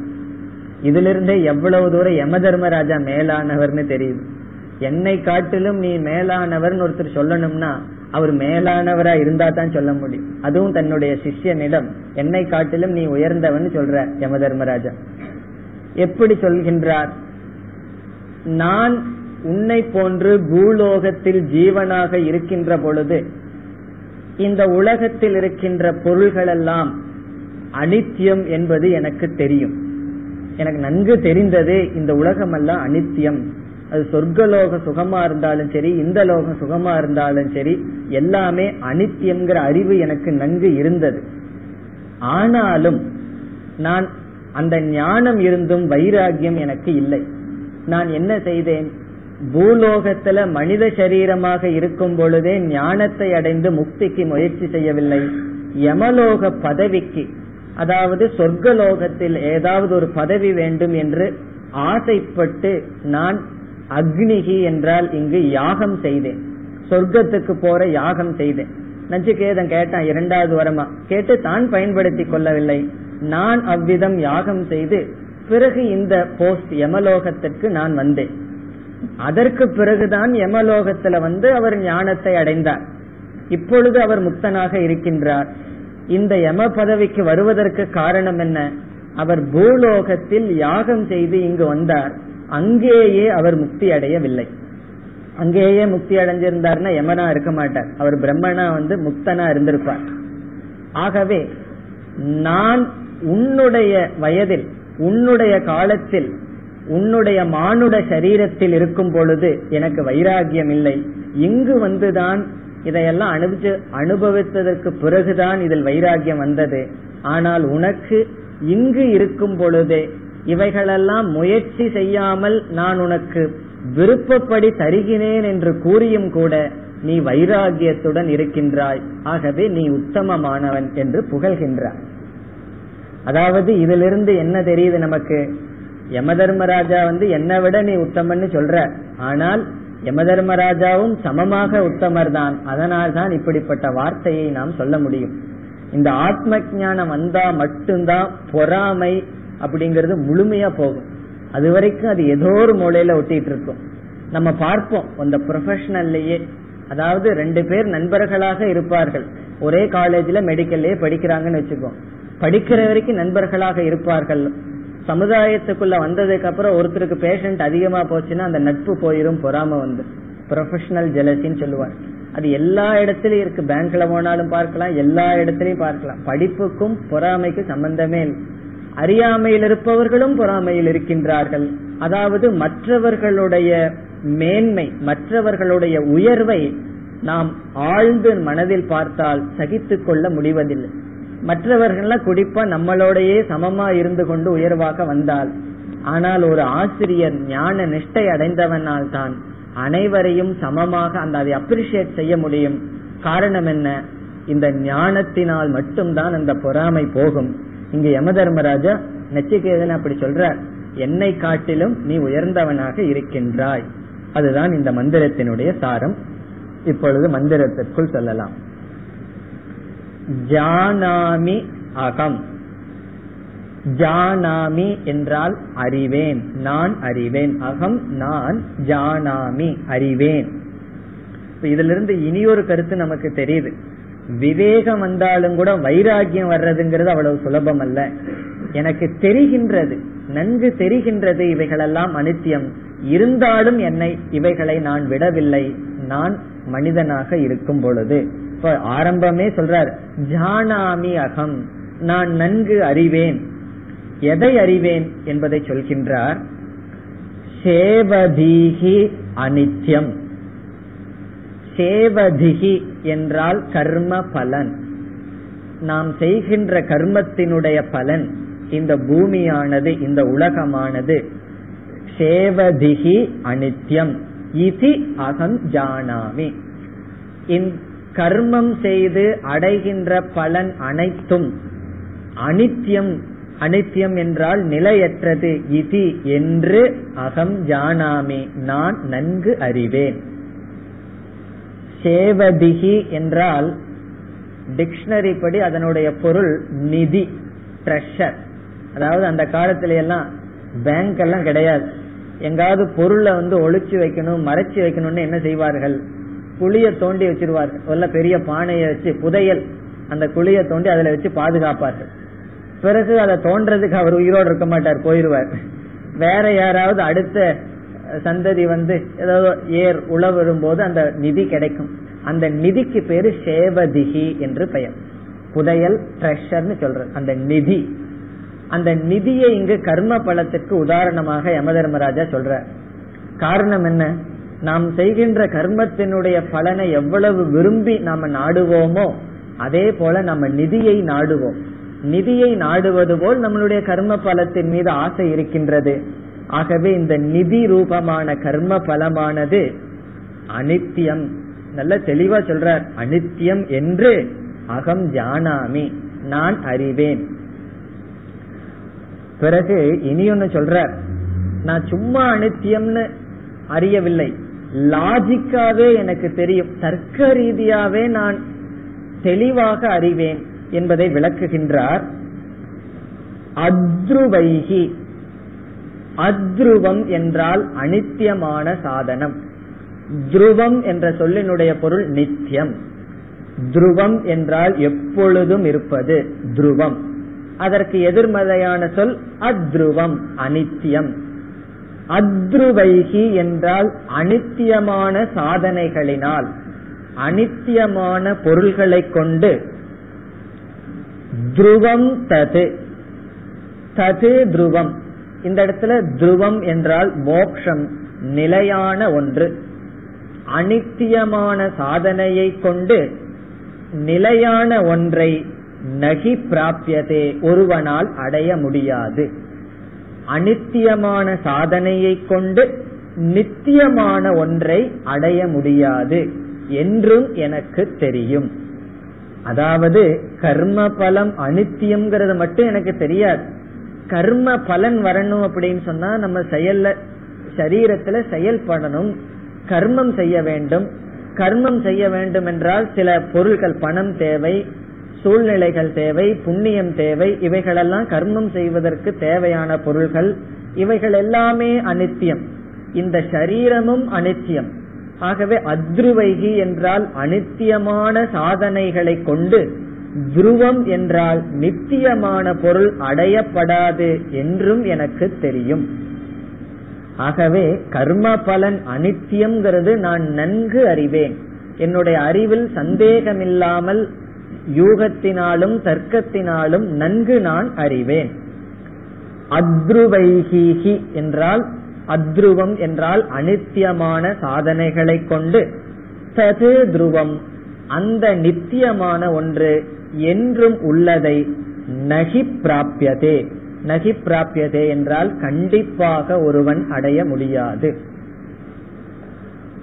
[0.83, 4.21] இதிலிருந்தே எவ்வளவு தூரம் யம தர்மராஜா மேலானவர்னு தெரியுது.
[4.79, 7.71] என்னை காட்டிலும் நீ மேலானவர்னு ஒருத்தர் சொல்லணும்னா
[8.11, 10.39] அவர் மேலானவரா இருந்தா தான் சொல்ல முடியும்.
[10.41, 14.91] அதுவும் தன்னுடைய சிஷ்யனிடம் என்னை காட்டிலும் நீ உயர்ந்தவன் சொல்ற யம தர்மராஜா
[15.95, 17.09] எப்படி சொல்கின்றார்?
[18.45, 18.95] நான்
[19.43, 23.17] உன்னை போன்று பூலோகத்தில் ஜீவனாக இருக்கின்ற பொழுது
[24.39, 26.89] இந்த உலகத்தில் இருக்கின்ற பொருள்களெல்லாம்
[27.71, 29.75] அனித்தியம் என்பது எனக்கு தெரியும்.
[30.57, 33.39] எனக்கு நன்கு தெரிந்தது இந்த உலகம் எல்லாம் அனித்தியம்.
[33.91, 37.75] அது சொர்க்கலோக சுகமா இருந்தாலும் சரி இந்த லோகம் சுகமா இருந்தாலும் சரி
[38.09, 41.21] எல்லாமே அனித்தியம்ங்கிற அறிவு எனக்கு நன்கு இருந்தது.
[42.19, 42.99] ஆனாலும்
[43.77, 44.07] நான்
[44.53, 47.21] அந்த ஞானம் இருந்தும் வைராகியம் எனக்கு இல்லை.
[47.85, 48.91] நான் என்ன செய்தேன்?
[49.53, 55.21] பூலோகத்துல மனித சரீரமாக இருக்கும் பொழுதே ஞானத்தை அடைந்து முக்திக்கு முயற்சி செய்யவில்லை.
[55.75, 57.27] யமலோக பதவிக்கு
[57.75, 61.33] அதாவது சொர்க்கலோகத்தில் ஏதாவது ஒரு பதவி வேண்டும் என்று
[61.71, 63.39] ஆசைப்பட்டு நான்
[63.89, 66.39] அக்னிகி என்றால் இங்கு யாகம் செய்தேன்.
[66.89, 68.67] சொர்க்கத்துக்கு போற யாகம் செய்தேன்.
[69.09, 70.87] நச்சிகேதன் கேட்டான் இரண்டாவது வரமா?
[71.07, 72.89] கேட்டு தான் பயன்படுத்தி கொள்ளவில்லை.
[73.19, 75.13] நான் அவ்விதம் யாகம் செய்து
[75.49, 78.47] பிறகு இந்த போஸ்ட் யமலோகத்திற்கு நான் வந்தேன்.
[79.17, 82.81] அதற்கு பிறகுதான் யமலோகத்துல வந்து அவர் ஞானத்தை அடைந்தார்.
[83.49, 85.47] இப்பொழுது அவர் முக்தனாக இருக்கின்றார்.
[86.07, 88.71] இந்த யம பதவிக்கு வருவதற்கு காரணம் என்ன?
[89.15, 92.11] அவர் பூலோகத்தில் யாகம் செய்து இங்கு வந்தார்.
[92.49, 94.47] அங்கேயே அவர் முக்தி அடையவில்லை.
[95.37, 97.87] அங்கேயே முக்தி அடைஞ்சிருந்தார்னா யமனா இருக்க மாட்டார்.
[97.97, 99.99] அவர் பிரம்மனா வந்து முக்தனா இருந்திருப்பார்.
[100.93, 101.49] ஆகவே
[102.17, 102.89] நான்
[103.21, 106.33] உன்னுடைய வயதில் உன்னுடைய காலத்தில்
[106.89, 110.95] உன்னுடைய மானுட சரீரத்தில் இருக்கும் பொழுது எனக்கு வைராகியம் இல்லை.
[111.33, 112.41] இங்கு வந்துதான்
[112.83, 116.81] இதையெல்லாம் அனுபவிச்சு அனுபவித்ததற்கு பிறகுதான் இதில் வைராகியம் வந்தது.
[117.21, 118.27] ஆனால் உனக்கு
[118.61, 120.09] இங்கு இருக்கும் பொழுதே
[120.45, 123.41] இவைகளெல்லாம் முயற்சி செய்யாமல் நான் உனக்கு
[123.95, 126.53] விருப்பப்படி தருகிறேன் என்று கூறியும் கூட
[127.01, 129.01] நீ வைராகியத்துடன் இருக்கின்றாய்.
[129.23, 131.99] ஆகவே நீ உத்தமமானவன் என்று புகழ்கின்றாய்.
[133.25, 135.39] அதாவது இதிலிருந்து என்ன தெரியுது நமக்கு?
[136.17, 138.75] யமதர்மராஜா வந்து என்னை விட நீ உத்தமன்னு சொல்ற.
[139.27, 139.61] ஆனால்
[140.07, 145.33] யமதர்மராஜாவும் சமமாக உத்தமர் தான் அதனால் தான் இப்படிப்பட்ட வார்த்தையை நாம் சொல்ல முடியும்.
[145.97, 149.13] இந்த ஆத்ம ஞானம் வந்தா மட்டும்தான் பொறாமை
[149.65, 151.07] அப்படிங்கறது முழுமையா போகும்.
[151.51, 153.79] அது வரைக்கும் அது ஏதோ ஒரு மூலையில ஒட்டிட்டு இருக்கும்.
[154.35, 155.07] நம்ம பார்ப்போம்.
[155.23, 156.37] அந்த ப்ரொஃபஷனல்லையே
[156.93, 159.25] அதாவது ரெண்டு பேர் நண்பர்களாக இருப்பார்கள்.
[159.59, 161.91] ஒரே காலேஜ்ல மெடிக்கல்லே படிக்கிறாங்கன்னு வச்சுக்கோ.
[162.43, 164.43] படிக்கிற வரைக்கும் நண்பர்களாக இருப்பார்கள்.
[165.09, 170.03] சமுதாயத்துக்குள்ள வந்ததுக்கு அப்புறம் ஒருத்தருக்கு பேஷண்ட் அதிகமா போச்சுன்னா அந்த நட்பு போயிரும் பொறாம வந்து.
[170.49, 171.95] ப்ரொஃபஷனல் ஜெலசின்னு சொல்லுவார்
[172.33, 173.61] அது எல்லா இடத்துலயும் இருக்கு.
[173.61, 176.19] பேங்க்ல போனாலும் பார்க்கலாம் எல்லா இடத்துலயும் பார்க்கலாம்.
[176.25, 178.37] படிப்புக்கும் பொறாமைக்கும் சம்பந்தமே இல்லை.
[178.95, 181.65] அறியாமையில் இருப்பவர்களும் பொறாமையில் இருக்கின்றார்கள்.
[181.99, 183.71] அதாவது மற்றவர்களுடைய
[184.23, 186.61] மேன்மை மற்றவர்களுடைய உயர்வை
[187.21, 190.89] நாம் ஆழ்ந்து மனதில் பார்த்தால் சகித்து கொள்ள முடிவதில்லை.
[191.47, 195.51] மற்றவர்கள்லாம் குடிப்பா நம்மளோடையே சமமா இருந்து கொண்டு உயர்வாக வந்தால்.
[196.03, 199.33] ஆனால் ஒரு ஆசிரியர் ஞான நிஷ்டை அடைந்தவனால் தான்
[199.73, 202.77] அனைவரையும் சமமாக அந்த அதை அப்ரிசியேட் செய்ய முடியும்.
[203.21, 204.01] காரணம் என்ன?
[204.45, 207.55] இந்த ஞானத்தினால் மட்டும்தான் அந்த பொறாமை போகும்.
[207.91, 208.99] இங்க யம தர்மராஜா
[209.33, 210.55] நச்சிகேதன் அப்படி சொல்ற
[210.93, 213.83] என்னை காட்டிலும் நீ உயர்ந்தவனாக இருக்கின்றாய்.
[214.33, 216.15] அதுதான் இந்த மந்திரத்தினுடைய சாரம்.
[216.85, 218.51] இப்பொழுது மந்திரத்திற்குள் சொல்லலாம்.
[220.47, 222.43] ஜானாமி அகம்.
[223.97, 227.61] ஜானாமி என்றால் அறிவேன் நான் அறிவேன்.
[227.61, 230.51] அகம் நான் ஜானாமி அறிவேன்.
[231.61, 233.71] இதுல இருந்து ஒரு கருத்து நமக்கு தெரியுது.
[234.39, 238.09] விவேகம் வந்தாலும் கூட வைராகியம் வர்றதுங்கிறது அவ்வளவு சுலபம் அல்ல.
[238.71, 242.67] எனக்கு தெரிகின்றது நன்கு தெரிகின்றது இவைகளெல்லாம் அனித்தியம்.
[243.03, 245.75] இருந்தாலும் என்னை இவைகளை நான் விடவில்லை.
[246.07, 248.47] நான் மனிதனாக இருக்கும் பொழுது.
[248.59, 249.91] இப்ப ஆரம்பமே சொல்றார்
[250.31, 251.65] ஜானாமி அகம்
[251.99, 253.47] நான் நன்கு அறிவேன்.
[254.19, 256.41] எதை அறிவேன் என்பதை சொல்கின்றார்
[257.63, 260.15] சேவதீகி அனித்யம்.
[261.77, 264.79] சேவதிகி என்றால் கர்ம பலன்.
[265.81, 268.37] நாம் செய்கின்ற கர்மத்தினுடைய பலன்
[268.69, 271.23] இந்த பூமியானது இந்த உலகமானது.
[272.17, 274.17] சேவதிகி அனித்யம்.
[274.55, 276.53] இதி அகம் ஜானாமி.
[278.19, 281.49] கர்மம் செய்து அடைகின்ற பலன் அனைத்தும்
[282.47, 283.11] அனித்யம்
[283.59, 285.51] அனித்யம் என்றால் நிலையற்றது.
[285.71, 286.81] இதி என்று
[287.25, 290.17] அகம் ஜானாமி நான் நன்கு அறிவேன்.
[292.03, 293.67] சேவதிகி என்றால்
[294.77, 297.23] டிக்ஷனரி படி அதனுடைய பொருள் நிதி
[297.85, 298.37] ட்ரெஷர்
[298.95, 300.27] அதாவது அந்த காலத்துல எல்லாம்
[300.83, 301.87] பேங்க் எல்லாம் கிடையாது.
[302.39, 305.97] எங்காவது பொருளை வந்து ஒழிச்சு வைக்கணும் மறைச்சு வைக்கணும்னு என்ன செய்வார்கள்?
[306.59, 309.65] குழிய தோண்டி வச்சிருவார்கள் உள்ள பெரிய பானையை வச்சு புதையல்.
[310.09, 312.09] அந்த குழிய தோண்டி அதுல வச்சு பாதுகாப்பார்கள்.
[312.81, 315.53] பிறகு அதை தோன்றதுக்கு அவர் உயிரோடு இருக்க மாட்டார் போயிருவார்.
[316.17, 317.55] வேற யாராவது அடுத்த
[318.23, 321.89] சந்ததி வந்து ஏதாவது ஏர் உழவிடும் போது அந்த நிதி கிடைக்கும்.
[322.23, 324.91] அந்த நிதிக்கு பேரு சேவதிகி என்று பெயர்.
[325.53, 327.09] புதையல் ட்ரெஷர்னு சொல்றது.
[327.13, 327.97] அந்த நிதி.
[328.67, 332.63] அந்த நிதியை இங்கு கர்ம பலத்திற்கு உதாரணமாக யமதர்மராஜா சொல்ற
[333.37, 334.15] காரணம் என்ன?
[334.61, 339.13] நாம் செய்கின்ற கர்மத்தினுடைய பலனை எவ்வளவு விரும்பி நாம நாடுவோமோ
[339.57, 341.57] அதே போல நம்ம நிதியை நாடுவோம்.
[342.01, 346.01] நிதியை நாடுவது போல் நம்மளுடைய கர்ம பலத்தின் மீது ஆசை இருக்கின்றது.
[346.47, 349.73] ஆகவே இந்த நிதி ரூபமான கர்ம பலமானது
[350.59, 351.27] அனித்தியம்.
[351.75, 354.31] நல்ல தெளிவா சொல்றார் அனித்தியம் என்று
[354.67, 355.93] அகம் ஜானாமி
[356.23, 357.27] நான் அறிவேன்.
[359.39, 360.93] பிறகு இனி ஒன்னு சொல்றார்
[361.63, 363.09] நான் சும்மா அனித்தியம்னு
[363.67, 364.33] அறியவில்லை.
[364.75, 366.79] லாஜிக்காவே எனக்கு தெரியும்.
[366.79, 368.39] தர்க்க ரீதியாவே நான்
[369.21, 372.01] தெளிவாக அறிவேன் என்பதை விளக்குகின்றார்.
[373.55, 374.93] அத்ருவைகி
[376.17, 379.35] அத்ருவம் என்றால் அனித்தியமான சாதனம்.
[380.31, 382.75] துருவம் என்ற சொல்லினுடைய பொருள் நித்தியம்
[383.71, 386.95] துருவம் என்றால் எப்பொழுதும் இருப்பது துருவம்.
[387.57, 391.15] அதற்கு எதிர்மறையான சொல் அத்ருவம் அனித்தியம்
[392.09, 396.45] அத்ருவைகி என்றால் அனித்தியமான சாதனைகளினால்
[397.27, 399.77] அனித்தியமான பொருள்களை கொண்டு
[401.53, 402.75] துருவம் தது.
[403.95, 404.89] தது துருவம்.
[405.43, 407.89] இந்த இடத்துல துருவம் என்றால் மோக்ஷம்
[408.21, 409.63] நிலையான ஒன்று.
[410.57, 413.11] அனித்தியமான சாதனையை கொண்டு
[413.91, 415.45] நிலையான ஒன்றை
[415.99, 419.31] நகி பிராபியதே ஒருவனால் அடைய முடியாது.
[420.35, 426.29] அனித்தியமான சாதனையை கொண்டு நித்தியமான ஒன்றை அடைய முடியாது
[426.67, 428.51] என்றும் எனக்கு தெரியும்.
[429.43, 433.43] அதாவது கர்ம பலம் அனித்தியம்ங்கிறது மட்டும் எனக்கு தெரியாது.
[434.07, 436.95] கர்ம பலன் வரணும் அப்படின்னு சொன்னா நம்ம செயல்ல
[437.57, 439.15] சரீரத்துல செயல்படணும்.
[439.69, 440.87] கர்மம் செய்ய வேண்டும்.
[441.35, 444.65] கர்மம் செய்ய வேண்டும் என்றால் சில பொருள்கள் பணம் தேவை
[445.23, 450.35] சூழ்நிலைகள் தேவை புண்ணியம் தேவை இவைகளெல்லாம் கர்மம் செய்வதற்கு தேவையான பொருள்கள்.
[450.75, 452.41] இவைகள் எல்லாமே அனித்தியம்.
[452.93, 454.69] இந்த சரீரமும் அனித்தியம்.
[455.19, 459.87] ஆகவே அத்ருவைகி என்றால் அனித்தியமான சாதனைகளை கொண்டு
[460.35, 465.89] துருவம் என்றால் நித்தியமான பொருள் அடையப்படாது என்றும் எனக்கு தெரியும்.
[467.17, 471.35] ஆகவே கர்ம பலன் அனித்தியம்ங்கிறது நான் நன்கு அறிவேன்.
[471.77, 474.09] என்னுடைய அறிவில் சந்தேகமில்லாமல்
[474.75, 478.31] யூகத்தினாலும் தர்க்கத்தினாலும் நன்கு நான் அறிவேன்.
[479.49, 481.65] அத்ருவைகீகி என்றால்
[482.07, 485.67] அத்ருவம் என்றால் அனித்தியமான சாதனைகளை கொண்டு
[486.35, 487.37] தது துருவம்
[487.87, 491.55] அந்த நித்தியமான ஒன்று என்றும் உள்ளதை
[492.07, 493.51] நகி பிராபியதே.
[493.87, 497.97] நகி பிராபியதே என்றால் கண்டிப்பாக ஒருவன் அடைய முடியாது.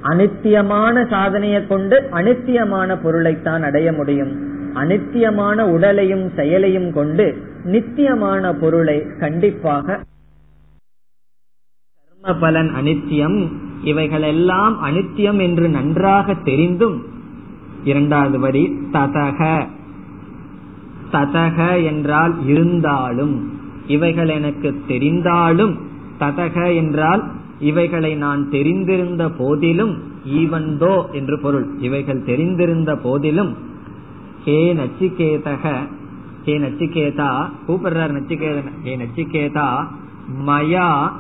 [0.03, 4.56] அனித்தியமான சாதனையை கொண்டு அனித்தியமான பொருளைத்தான் அடைய முடியும்.
[4.77, 7.27] அனித்தியமான உடலையும் செயலையும் கொண்டு
[7.65, 9.87] நித்தியமான பொருளை கண்டிப்பாக
[12.23, 13.39] கர்ம பலன் அனித்தியம்
[13.83, 16.97] இவைகளெல்லாம் அனித்தியம் என்று நன்றாக தெரிந்தும்
[17.85, 18.63] இரண்டாவது வரி
[18.93, 19.41] ததக.
[21.13, 23.35] ததக என்றால் இருந்தாலும்
[23.87, 25.75] இவைகள் எனக்கு தெரிந்தாலும்
[26.21, 27.23] ததக என்றால்
[27.61, 29.95] இவைகளை நான் தெரிந்திருந்த போதிலும்
[30.35, 31.67] ஈவந்தோ என்று பொருள்.
[31.79, 33.53] இவைகள் தெரிந்திருந்த போதிலும்
[34.47, 35.89] ஹே நச்சிகேதக.
[36.45, 37.31] ஹே நச்சிகேதா
[37.69, 39.87] கூப்பிடுறார் நச்சிகேத ஹே நச்சிகேதா
[40.47, 41.13] மயா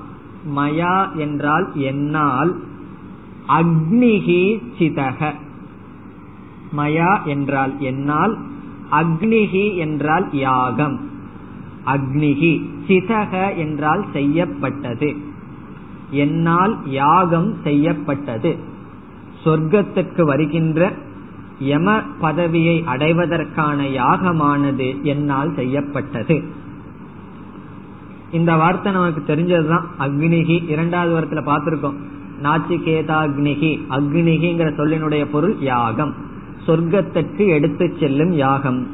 [0.56, 2.52] மயா என்றால் என்னால்
[3.48, 5.34] அக்னிகி சிதக.
[6.76, 8.38] மயா என்றால் என்னால்
[8.90, 11.00] அக்னிகி என்றால் யாகம்.
[11.86, 12.52] அக்னிகி
[12.86, 15.16] சிதக என்றால் செய்யப்பட்டது.
[16.10, 18.56] என்னால் யாகம் செய்யப்பட்டது.
[19.44, 20.92] சொர்க்கத்துக்கு வருகின்ற
[21.60, 26.42] யம பதவியை அடைவதற்கான யாகமானது என்னால் செய்யப்பட்டது.
[28.32, 31.94] இந்த வார்த்தை நமக்கு தெரிஞ்சதுதான் அக்னிகி இரண்டாவது வாரத்துல பார்த்திருக்கோம்.
[32.42, 36.14] நாச்சிகேதா அக்னிகி அக்னிகிங்கிற சொல்லினுடைய பொருள் யாகம்.
[36.66, 38.86] சொர்க்கத்திற்கு எடுத்து செல்லும் யாகம்.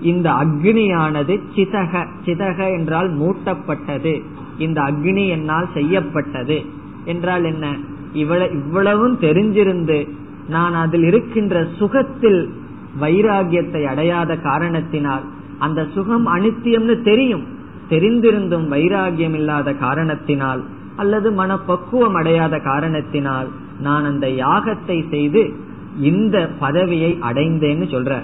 [0.00, 2.06] இந்த அக்னியானது சிதக.
[2.24, 4.22] சிதக என்றால் மூட்டப்பட்டது.
[4.58, 6.64] இந்த அக்னி என்னால் செய்யப்பட்டது.
[7.04, 7.76] என்றால் என்ன?
[8.12, 10.08] இவ்வளவு இவ்வளவும் தெரிஞ்சிருந்து
[10.48, 12.52] நான் அதில் இருக்கின்ற சுகத்தில்
[13.00, 15.22] வைராகியத்தை அடையாத காரணத்தினால்
[15.58, 17.44] அந்த சுகம் அனித்தியம்னு தெரியும்.
[17.90, 20.64] தெரிந்திருந்தும் வைராகியம் இல்லாத காரணத்தினால்
[20.96, 23.48] அல்லது மனப்பக்குவம் அடையாத காரணத்தினால்
[23.80, 25.52] நான் அந்த யாகத்தை செய்து
[26.00, 28.20] இந்த பதவியை அடைந்தேன்னு சொல்ற.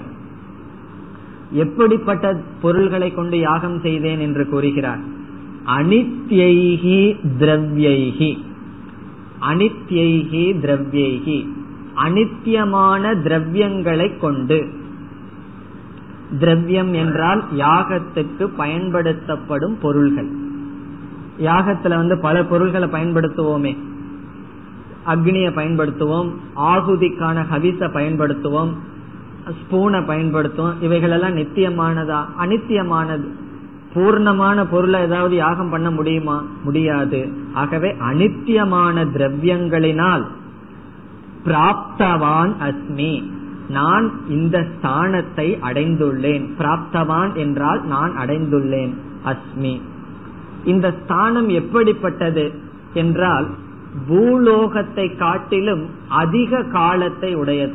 [1.51, 4.99] எப்படிப்பட்ட பொருள்களை கொண்டு யாகம் செய்தேன் என்று கூறுகிறார்.
[5.65, 8.37] அனித்யைகி திரவியைகி
[9.41, 11.47] அனித்யைகி திரவியைகி
[11.95, 14.67] அனித்தியமான திரவியங்களை கொண்டு.
[16.39, 20.29] திரவியம் என்றால் யாகத்துக்கு பயன்படுத்தப்படும் பொருள்கள்.
[21.39, 23.77] யாகத்துல வந்து பல பொருள்களை பயன்படுத்துவோமே.
[25.05, 28.73] அக்னிய பயன்படுத்துவோம் ஆகுதிக்கான ஹவிச பயன்படுத்துவோம்
[29.47, 32.25] ஸ்பூனை பயன்படுத்துவோம் இவைகளெல்லாம் நித்தியமானதா?
[32.39, 33.27] அனித்தியமானது.
[33.95, 36.43] பூர்ணமான பொருளை ஏதாவது யாகம் பண்ண முடியுமா?
[36.63, 37.31] முடியாது.
[37.53, 40.25] ஆகவே அனித்தியமான திரவியங்களினால்
[41.45, 43.31] பிராப்தவான் அஸ்மி.
[43.69, 46.49] நான் இந்த ஸ்தானத்தை அடைந்துள்ளேன்.
[46.59, 48.93] பிராப்தவான் என்றால் நான் அடைந்துள்ளேன்
[49.25, 49.81] அஸ்மி.
[50.65, 52.53] இந்த ஸ்தானம் எப்படிப்பட்டது
[52.93, 53.47] என்றால்
[54.09, 57.73] பூலோகத்தை காட்டிலும் அதிக காலத்தை உடையது.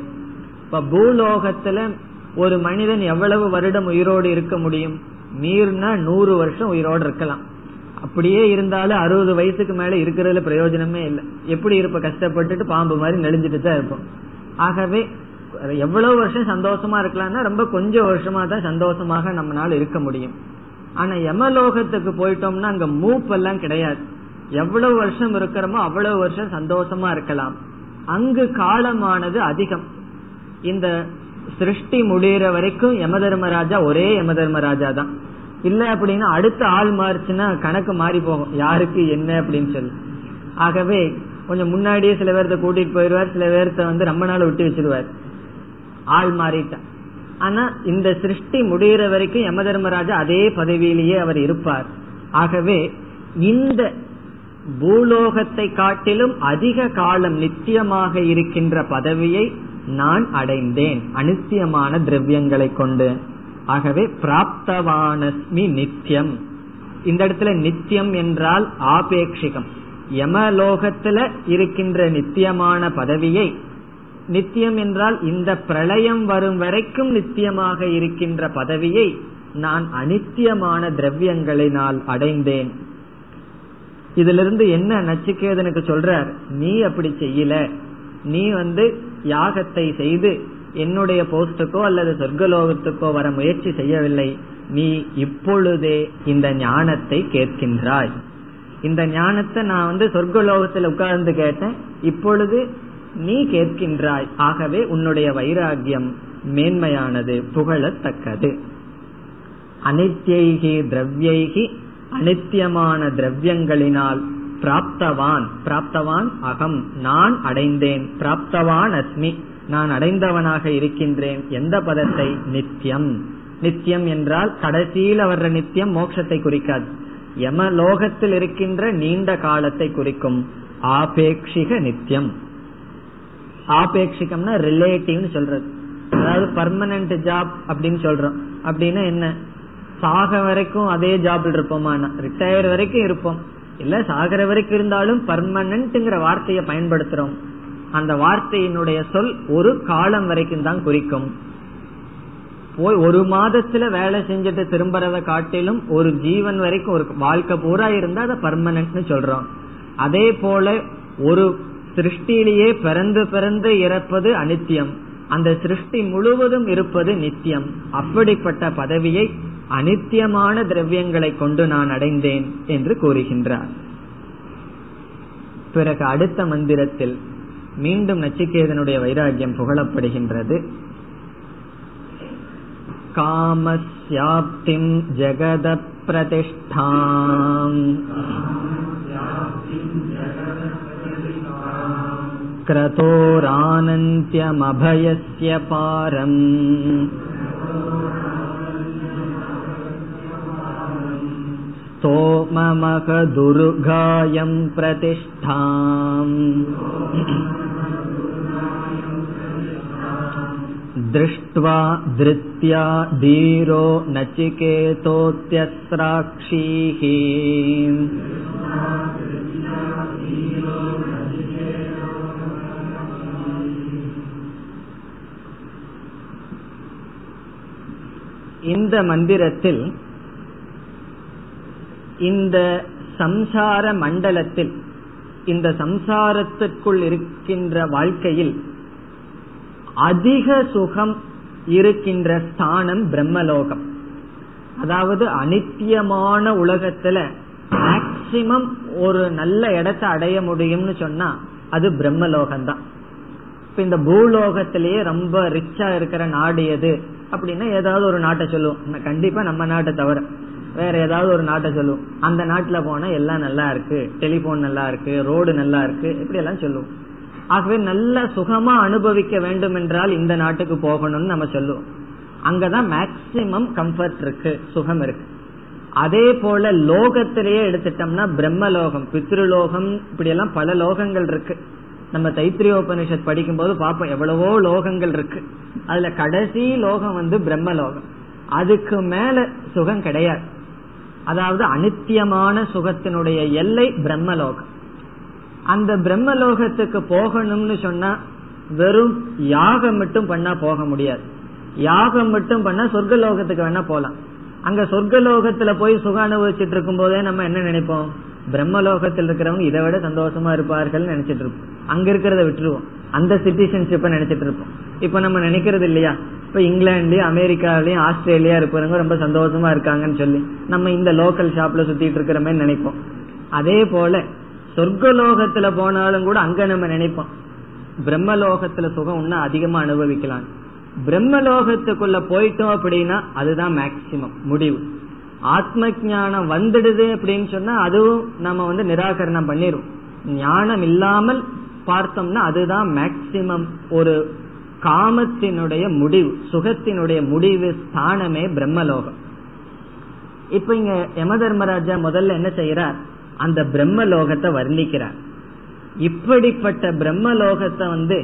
[0.64, 1.94] இப்ப பூலோகத்துல
[2.36, 5.00] ஒரு மனிதன் எவ்வளவு வருடம் உயிரோடு இருக்க முடியும்?
[5.42, 7.54] மீறினா நூறு வருஷம் உயிரோடு இருக்கலாம்.
[8.02, 11.24] அப்படியே இருந்தாலும் அறுபது வயசுக்கு மேல இருக்கிறதுல பிரயோஜனமே இல்லை.
[11.46, 11.98] எப்படி இருப்ப?
[11.98, 13.98] கஷ்டப்பட்டுட்டு பாம்பு மாதிரி நெளிஞ்சிட்டு தான் இருப்போம்.
[14.56, 15.06] ஆகவே
[15.78, 20.32] எவ்வளவு வருஷம் சந்தோஷமா இருக்கலாம்னா ரொம்ப கொஞ்சம் வருஷமா தான் சந்தோஷமாக நம்மளால இருக்க முடியும்.
[20.94, 23.98] ஆனா யமலோகத்துக்கு போயிட்டோம்னா அங்க மூப்பெல்லாம் கிடையாது.
[24.50, 27.56] எவ்வளவு வருஷம் இருக்கிறோமோ அவ்வளவு வருஷம் சந்தோஷமா இருக்கலாம்.
[28.06, 29.82] அங்கு காலமானது அதிகம்.
[30.62, 31.04] இந்த
[31.58, 35.10] சிருஷ்டி முடிகிற வரைக்கும் யம தர்மராஜா ஒரே யம தர்மராஜா தான்.
[35.66, 38.54] இல்ல அப்படின்னா அடுத்த ஆள் மாறுச்சுன்னா கணக்கு மாறி போகும்.
[38.54, 39.92] யாருக்கு என்ன அப்படின்னு சொல்லி.
[40.54, 41.00] ஆகவே
[41.46, 45.08] கொஞ்சம் முன்னாடியே சில பேர்த்த கூட்டிட்டு போயிடுவார் சில பேர்த்த வந்து ரொம்ப நாள் விட்டு வச்சிருவார்.
[46.18, 46.84] ஆள் மாறிட்டான்
[47.38, 51.86] ஆனா இந்த சிருஷ்டி முடிகிற வரைக்கும் யம தர்மராஜா அதே பதவியிலேயே அவர் இருப்பார்.
[52.42, 52.78] ஆகவே
[53.38, 53.82] இந்த
[54.78, 59.44] பூலோகத்தை காட்டிலும் அதிக காலம் நித்தியமாக இருக்கின்ற பதவியை
[59.86, 61.00] நான் அடைந்தேன்.
[61.16, 63.08] அனித்தியமான திரவியங்களை கொண்டு.
[63.66, 66.32] ஆகவே பிராப்தவானஸ்மி நித்தியம்
[67.04, 69.66] இந்த இடத்துல நித்தியம் என்றால் ஆபேட்சிகம்
[70.12, 73.54] யமலோகத்துல இருக்கின்ற நித்தியமான பதவியை
[74.28, 79.18] நித்தியம் என்றால் இந்த பிரளயம் வரும் வரைக்கும் நித்தியமாக இருக்கின்ற பதவியை
[79.54, 82.70] நான் அனித்தியமான திரவியங்களினால் அடைந்தேன்.
[84.14, 87.70] இதிலிருந்து என்ன நச்சுக்கேதனுக்கு சொல்றார் நீ அப்படி செய்யல.
[88.24, 88.84] நீ வந்து
[89.24, 90.30] யாகத்தை செய்து
[90.76, 94.38] என்னுடைய போஸ்டுக்கோ அல்லது சொர்க்கலோகத்துக்கோ வர முயற்சி செய்யவில்லை.
[94.70, 98.10] நீ இப்பொழுதே இந்த ஞானத்தை கேட்கின்றாய்.
[98.82, 101.74] இந்த ஞானத்தை நான் வந்து சொர்க்கலோகத்தில் உட்கார்ந்து கேட்டேன்.
[102.02, 102.68] இப்பொழுது
[103.14, 104.26] நீ கேட்கின்றாய்.
[104.36, 106.12] ஆகவே உன்னுடைய வைராகியம்
[106.54, 108.58] மேன்மையானது புகழத்தக்கது.
[109.84, 111.64] அனித்யைகி திரவியைகி
[112.20, 114.20] அனித்தியமான திரவியங்களினால்
[114.62, 115.46] பிராப்தவான்.
[115.64, 116.84] பிராப்தவான் அகம்.
[117.00, 118.10] நான் அடைந்தேன்.
[118.18, 119.34] பிராப்தவான் அஸ்மி
[119.68, 122.36] நான் அடைந்தவனாக இருக்கின்றேன் எந்த பதத்தை?
[122.46, 123.24] நித்தியம்.
[123.62, 126.84] நித்தியம் என்றால் கடைசியில் வர்ற நித்தியம் மோட்சத்தை குறிக்காது.
[127.38, 130.48] யமலோகத்தில் இருக்கின்ற நீண்ட காலத்தை குறிக்கும்.
[130.82, 132.32] ஆபேக்ஷிக நித்தியம்.
[133.68, 135.74] ஆபேட்சிகம்னா ரிலேட்டிவ்னு சொல்றது.
[136.10, 138.34] அதாவது பர்மனன்ட் ஜாப் அப்படின்னு சொல்றோம்.
[138.64, 139.34] அப்படின்னா என்ன?
[140.00, 142.10] சாக வரைக்கும் அதே ஜாப்ல இருப்போமா?
[142.20, 143.40] ரிட்டையர் வரைக்கும் இருப்போம்.
[143.78, 147.32] இல்ல சாகர வரைக்கும் இருந்தாலும் பர்மனன்ட்ங்கிற வார்த்தையை பயன்படுத்துறோம்.
[147.92, 151.44] அந்த வார்த்தையினுடைய சொல் ஒரு காலம் வரைக்கும் தான் குறிக்கும்.
[152.76, 158.36] போய் ஒரு மாதத்துல வேலை செஞ்சுட்டு திரும்புறத காட்டிலும் ஒரு ஜீவன் வரைக்கும் ஒரு வாழ்க்கை பூரா இருந்தா அதை
[158.36, 159.44] பர்மனன்ட்னு சொல்றோம்.
[159.96, 160.80] அதே போல
[161.18, 161.58] ஒரு
[161.96, 164.88] சிருஷ்டியிலேயே பிறந்து பிறந்து இறப்பது அனித்தியம்.
[165.28, 167.64] அந்த சிருஷ்டி முழுவதும் இருப்பது நித்தியம்.
[167.90, 169.30] அப்படிப்பட்ட பதவியை
[169.70, 173.68] அனித்தியமான திரவியங்களை கொண்டு நான் அடைந்தேன் என்று கூறுகின்றார்.
[175.72, 177.18] பிறகு அடுத்த மந்திரத்தில்
[177.83, 180.57] மீண்டும் நச்சிகேதனுடைய வைராகியம் புகழப்படுகின்றது
[183.13, 185.79] कामस्याप्तिम् जगदप्रतिष्ठाम्
[192.67, 196.37] क्रतोरानन्त्यमभयस्य पारम्
[202.05, 206.37] स्तोममखदुर्गायम् प्रतिष्ठाम्
[211.15, 212.83] दृष्ट्वा धृत्या
[213.19, 217.01] धीरो नचिकेतोऽत्यस्राक्षीः
[228.73, 229.93] இந்த மந்திரத்தில்
[232.18, 232.84] இந்த
[233.18, 234.72] சம்சார மண்டலத்தில்
[235.44, 238.64] இந்த சம்சாரத்திற்குள் இருக்கின்ற வாழ்க்கையில்
[239.94, 241.16] அதிக சுகம்
[241.66, 243.80] இருக்கின்ற ஸ்தானம் பிரம்மலோகம்.
[244.82, 247.24] அதாவது அனித்தியமான உலகத்துல
[247.70, 251.38] மேக்சிமம் ஒரு நல்ல இடத்தை அடைய முடியும்னு சொன்னா
[251.70, 252.94] அது பிரம்மலோகம் தான்
[253.68, 257.00] இப்ப இந்த பூலோகத்திலேயே ரொம்ப ரிச்சா இருக்கிற நாடு எது?
[257.32, 258.76] அப்படின்னா ஏதாவது ஒரு நாட்டை சொல்லுவோம்.
[259.04, 260.22] கண்டிப்பா நம்ம நாட்டை தவிர.
[260.76, 264.10] வேற ஏதாவது ஒரு நாட்டை சொல்லுவோம் அந்த நாட்டுல போனா எல்லாம் நல்லா இருக்கு.
[264.18, 265.22] டெலிபோன் நல்லா இருக்கு.
[265.22, 266.20] ரோடு நல்லா இருக்கு.
[266.20, 267.04] இப்படி எல்லாம் சொல்லுவோம்
[267.46, 271.84] ஆகவே நல்ல சுகமா அனுபவிக்க வேண்டும் என்றால் இந்த நாட்டுக்கு போகணும்னு நம்ம சொல்லுவோம்
[272.44, 274.60] அங்கதான் மேக்சிமம் கம்ஃபர்ட் இருக்கு.
[274.72, 275.24] சுகம் இருக்கு.
[275.90, 281.56] அதே போல லோகத்திலேயே எடுத்துட்டோம்னா பிரம்மலோகம் பித்ருலோகம் இப்படி எல்லாம் பல லோகங்கள் இருக்கு.
[282.12, 285.42] நம்ம தைத்திரியோபனிஷத் படிக்கும் போது பார்ப்போம் எவ்வளவோ லோகங்கள் இருக்கு.
[285.86, 288.04] அதுல கடைசி லோகம் வந்து பிரம்மலோகம்.
[288.48, 290.54] அதுக்கு மேல சுகம் கிடையாது.
[291.26, 294.70] அதாவது அனித்தியமான சுகத்தினுடைய எல்லை பிரம்மலோகம்.
[295.62, 298.18] அந்த பிரம்மலோகத்துக்கு போகணும்னு சொன்னா
[298.76, 301.20] வெறும் யாகம் மட்டும் பண்ணா போக முடியாது.
[301.76, 304.14] யாகம் மட்டும் பண்ணா சொர்க்கலோகத்துக்கு வேணா போலாம்.
[304.62, 308.08] அங்க சொர்க்கலோகத்துல போய் சுக அனுபவிச்சுட்டு இருக்கும் போதே நம்ம என்ன நினைப்போம்?
[308.52, 311.74] பிரம்மலோகத்தில் இருக்கிறவங்க இதை விட சந்தோஷமா இருப்பார்கள் நினைச்சிட்டு இருப்போம்.
[311.86, 312.84] அங்க இருக்கிறத விட்டுருவோம்.
[313.10, 314.72] அந்த சிட்டிசன்ஷிப்ப நினைச்சிட்டு இருப்போம்.
[315.00, 316.14] இப்ப நம்ம நினைக்கிறது இல்லையா?
[316.46, 322.40] இப்ப இங்கிலாந்துலயும் அமெரிக்காலயும் ஆஸ்திரேலியா இருப்பவங்க ரொம்ப சந்தோஷமா இருக்காங்கன்னு சொல்லி நம்ம இந்த லோக்கல் ஷாப்ல சுத்திட்டு இருக்கிற
[322.40, 322.98] மாதிரி நினைப்போம்.
[323.50, 324.22] அதே போல
[324.76, 327.32] சொர்க்கலோகத்துல போனாலும் கூட அங்க நம்ம நினைப்போம்.
[328.06, 330.46] பிரம்மலோகத்துல சுகம் இன்னும் அதிகமா அனுபவிக்கலாம்.
[331.06, 334.78] பிரம்மலோகத்துக்குள்ள போயிட்டோம் அப்படின்னா அதுதான் மேக்சிமம் முடிவு.
[335.40, 339.86] ஆத்ம ஞானம் வந்துடுது அப்படின்னு சொன்னா அதுவும் நம்ம வந்து நிராகரணம் பண்ணிரும்.
[340.26, 341.44] ஞானம் இல்லாமல்
[341.86, 344.14] பார்த்தோம்னா அதுதான் மேக்சிமம் ஒரு
[344.86, 349.18] காமத்தினுடைய முடிவு சுகத்தினுடைய முடிவு ஸ்தானமே பிரம்மலோகம்.
[350.50, 352.94] இப்ப இங்க யம தர்மராஜா முதல்ல என்ன செய்யறார்?
[353.36, 355.16] அந்த பிரம்மலோகத்தை வர்ணிக்கிறார்.
[355.98, 358.18] இப்படிப்பட்ட பிரம்மலோகத்தை வந்து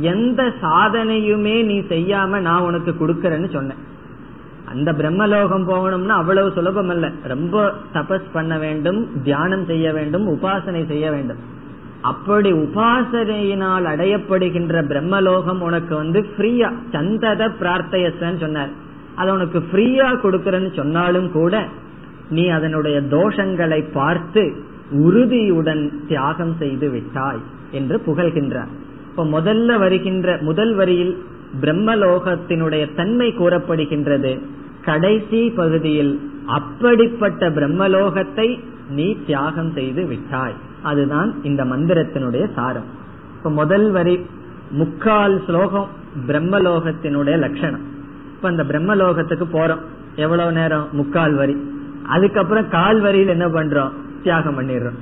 [0.00, 3.80] எந்த சாதனையுமே நீ செய்யாம நான் உனக்கு கொடுக்கறேன்னு சொன்னேன்.
[4.68, 11.10] அந்த பிரம்மலோகம் போகணும்னா அவ்வளவு சுலபம் அல்ல ரொம்ப தபஸ் பண்ண வேண்டும் தியானம் செய்ய வேண்டும் உபாசனை செய்ய
[11.10, 11.40] வேண்டும்.
[12.02, 18.70] அப்படி உபாசனையினால் அடையப்படுகின்ற பிரம்மலோகம் உனக்கு வந்து ஃப்ரீயா சந்தத பிரார்த்தையசன்னு சொன்னார்.
[19.16, 21.68] அதை உனக்கு ஃப்ரீயா கொடுக்கறன்னு சொன்னாலும் கூட
[22.30, 24.52] நீ அதனுடைய தோஷங்களை பார்த்து
[24.90, 28.70] உறுதியுடன் தியாகம் செய்து விட்டாய் என்று புகழ்கின்றார்.
[29.10, 31.14] இப்ப முதல்ல வருகின்ற முதல் வரியில்
[31.60, 34.38] பிரம்மலோகத்தினுடைய தன்மை கூறப்படுகின்றது.
[34.84, 40.54] கடைசி பகுதியில் அப்படிப்பட்ட பிரம்மலோகத்தை நீ தியாகம் செய்து விட்டாய்.
[40.82, 42.84] அதுதான் இந்த மந்திரத்தினுடைய சாரம்.
[43.36, 44.26] இப்ப முதல் வரி
[44.70, 45.88] முக்கால் ஸ்லோகம்
[46.26, 47.80] பிரம்மலோகத்தினுடைய லட்சணம்.
[48.34, 49.80] இப்ப அந்த பிரம்மலோகத்துக்கு போறோம்.
[50.16, 50.88] எவ்வளவு நேரம்?
[50.92, 51.56] முக்கால் வரி.
[52.06, 53.90] அதுக்கப்புறம் கால் வரியில் என்ன பண்றோம்?
[54.22, 54.98] தியாகம் பண்ணிடுறோம்.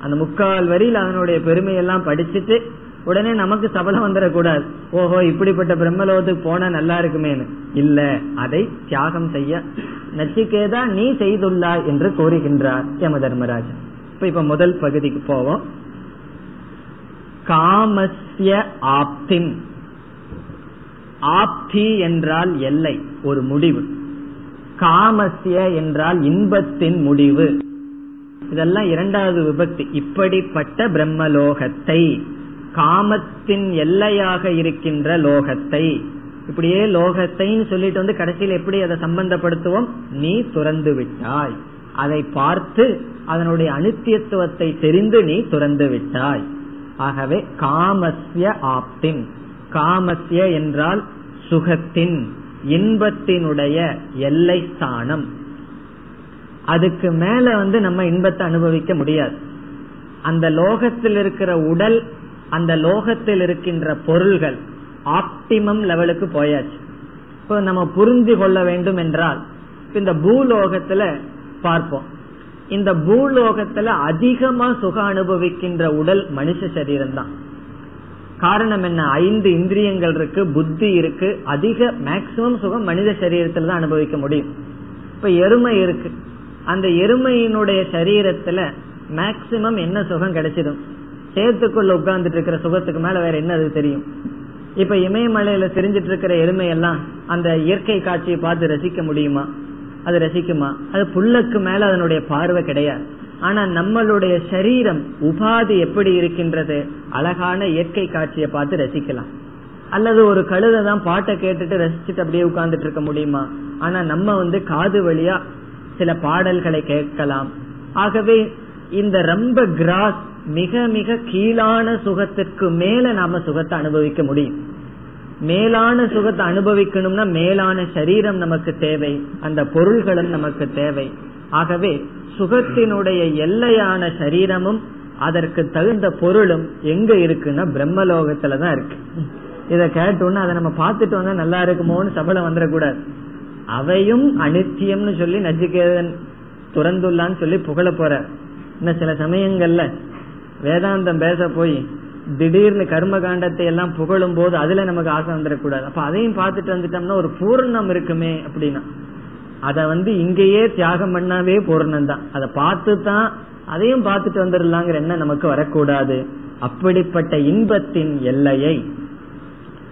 [0.00, 2.60] அந்த முக்கால் வரியில் அதனுடைய பெருமையெல்லாம் படிச்சுட்டு
[3.04, 4.62] உடனே நமக்கு சபலம் வந்துடக்கூடாது.
[4.90, 9.62] ஓஹோ இப்படிப்பட்ட பிரம்மலோகத்துக்கு போனா நல்லா இருக்குமேனு இல்ல அதை தியாகம் செய்ய.
[10.16, 13.90] நச்சிகேதா நீ செய்துள்ளாய் என்று கோருகின்றார் யம தர்மராஜன்
[14.22, 15.62] இப்ப இப்ப முதல் பகுதிக்கு போவோம்.
[17.46, 19.54] காமஸ்ய ஆப்திம்.
[21.22, 23.82] ஆப்தி என்றால் எல்லை ஒரு முடிவு.
[24.80, 27.58] காமஸ்ய என்றால் இன்பத்தின் முடிவு.
[28.50, 32.22] இதெல்லாம் இரண்டாவது விபத்து இப்படிப்பட்ட பிரம்மலோகத்தை
[32.72, 36.04] காமத்தின் எல்லையாக இருக்கின்ற லோகத்தை
[36.48, 39.88] இப்படியே லோகத்தைன்னு சொல்லிட்டு வந்து கடைசியில் எப்படி அதை சம்பந்தப்படுத்துவோம்?
[40.10, 41.52] நீ துறந்து விட்டாய்.
[41.94, 42.84] அதை பார்த்து
[43.26, 46.42] அதனுடைய அனித்தியத்துவத்தை தெரிந்து நீ துறந்து விட்டாய்.
[46.96, 49.22] ஆகவே காமஸ்ய ஆப்தின்
[49.72, 51.02] காமஸ்ய என்றால்
[51.50, 52.28] சுகத்தின்
[52.68, 55.24] இன்பத்தினுடைய எல்லை ஸ்தானம்
[56.64, 59.36] அதுக்கு மேல வந்து நம்ம இன்பத்தை அனுபவிக்க முடியாது.
[60.22, 62.02] அந்த லோகத்தில் இருக்கிற உடல்
[62.50, 64.56] அந்த லோகத்தில் இருக்கின்ற பொருள்கள்
[65.04, 66.78] ஆப்டிமம் லெவலுக்கு போயாச்சு.
[67.42, 69.40] இப்போ நம்ம புரிந்து கொள்ள வேண்டும் என்றால்
[69.92, 71.02] இந்த பூலோகத்துல
[71.62, 72.02] பார்ப்போம்.
[72.68, 77.30] இந்த பூலோகத்துல அதிகமா சுகம் அனுபவிக்கின்ற உடல் மனுஷ சரீரம் தான்
[78.38, 79.06] காரணம் என்ன?
[79.06, 84.50] ஐந்து இந்திரியங்கள் இருக்கு புத்தி இருக்கு அதிக மேக்சிமம் சுகம் மனித சரீரத்துல தான் அனுபவிக்க முடியும்.
[85.14, 86.10] இப்ப எருமை இருக்கு.
[86.64, 88.60] அந்த எருமையினுடைய சரீரத்துல
[89.16, 90.80] மேக்சிமம் என்ன சுகம் கிடைச்சிடும்?
[91.34, 94.04] சேத்துக்குள்ள உட்கார்ந்துட்டு இருக்கிற சுகத்துக்கு மேல வேற என்ன அது தெரியும்?
[94.76, 99.48] இப்ப இமயமலையில தெரிஞ்சிட்டு இருக்கிற எருமை எல்லாம் அந்த இயற்கை காட்சியை பார்த்து ரசிக்க முடியுமா?
[100.04, 100.72] அது ரசிக்குமா?
[100.92, 103.04] அது புல்லுக்கு மேல அதனுடைய பார்வை கிடையாது.
[103.40, 106.86] ஆனா நம்மளுடைய சரீரம் உபாதி எப்படி இருக்கின்றது?
[107.10, 109.30] அழகான இயற்கை காட்சியை பார்த்து ரசிக்கலாம்.
[109.90, 113.48] அல்லது ஒரு கழுதை தான் பாட்டை கேட்டுட்டு ரசிச்சுட்டு அப்படியே உட்கார்ந்துட்டு இருக்க முடியுமா?
[113.78, 115.40] ஆனா நம்ம வந்து காது வழியா
[115.98, 117.50] சில பாடல்களை கேட்கலாம்.
[117.92, 118.52] ஆகவே
[118.90, 124.71] இந்த ரொம்ப கிராஸ் மிக மிக கீழான சுகத்திற்கு மேல நாம சுகத்தை அனுபவிக்க முடியும்.
[125.42, 129.12] மேலான சுகத்தை அனுபவிக்கணும்னா மேலான சரீரம் நமக்கு தேவை.
[129.40, 131.06] அந்த பொருள்களும் நமக்கு தேவை.
[131.50, 131.92] ஆகவே
[132.38, 134.80] சுகத்தினுடைய எல்லையான சரீரமும்
[135.18, 138.96] அதற்கு தகுந்த பொருளும் எங்க இருக்குன்னா பிரம்மலோகத்துலதான் இருக்கு.
[139.68, 142.98] இத கேட்டோம்னா அதை நம்ம பார்த்துட்டு வந்தா நல்லா இருக்குமோன்னு சபலம் வந்துடக்கூடாது.
[143.66, 146.12] அவையும் அனித்தியம்னு சொல்லி நச்சிகேதன்
[146.74, 148.12] துறந்துள்ளான்னு சொல்லி புகழ போற
[148.78, 149.82] இன்னும் சில சமயங்கள்ல
[150.64, 151.76] வேதாந்தம் பேச போய்
[152.38, 155.84] திடீர்னு கர்ம காண்டத்தை எல்லாம் புகழும் போது அதுல நமக்கு ஆசை வந்துடக்கூடாது.
[155.84, 158.82] அப்ப அதையும் பார்த்துட்டு வந்துட்டோம்னா ஒரு பூர்ணம் இருக்குமே அப்படின்னா.
[159.60, 162.22] அத வந்து இங்கேயே தியாகம் பண்ணாவே பூர்ணம் தான்.
[162.32, 163.26] அதை பார்த்து தான்
[163.66, 166.18] அதையும் பார்த்துட்டு வந்துடலாங்கிற எண்ணம் நமக்கு வரக்கூடாது.
[166.60, 168.76] அப்படிப்பட்ட இன்பத்தின் எல்லையை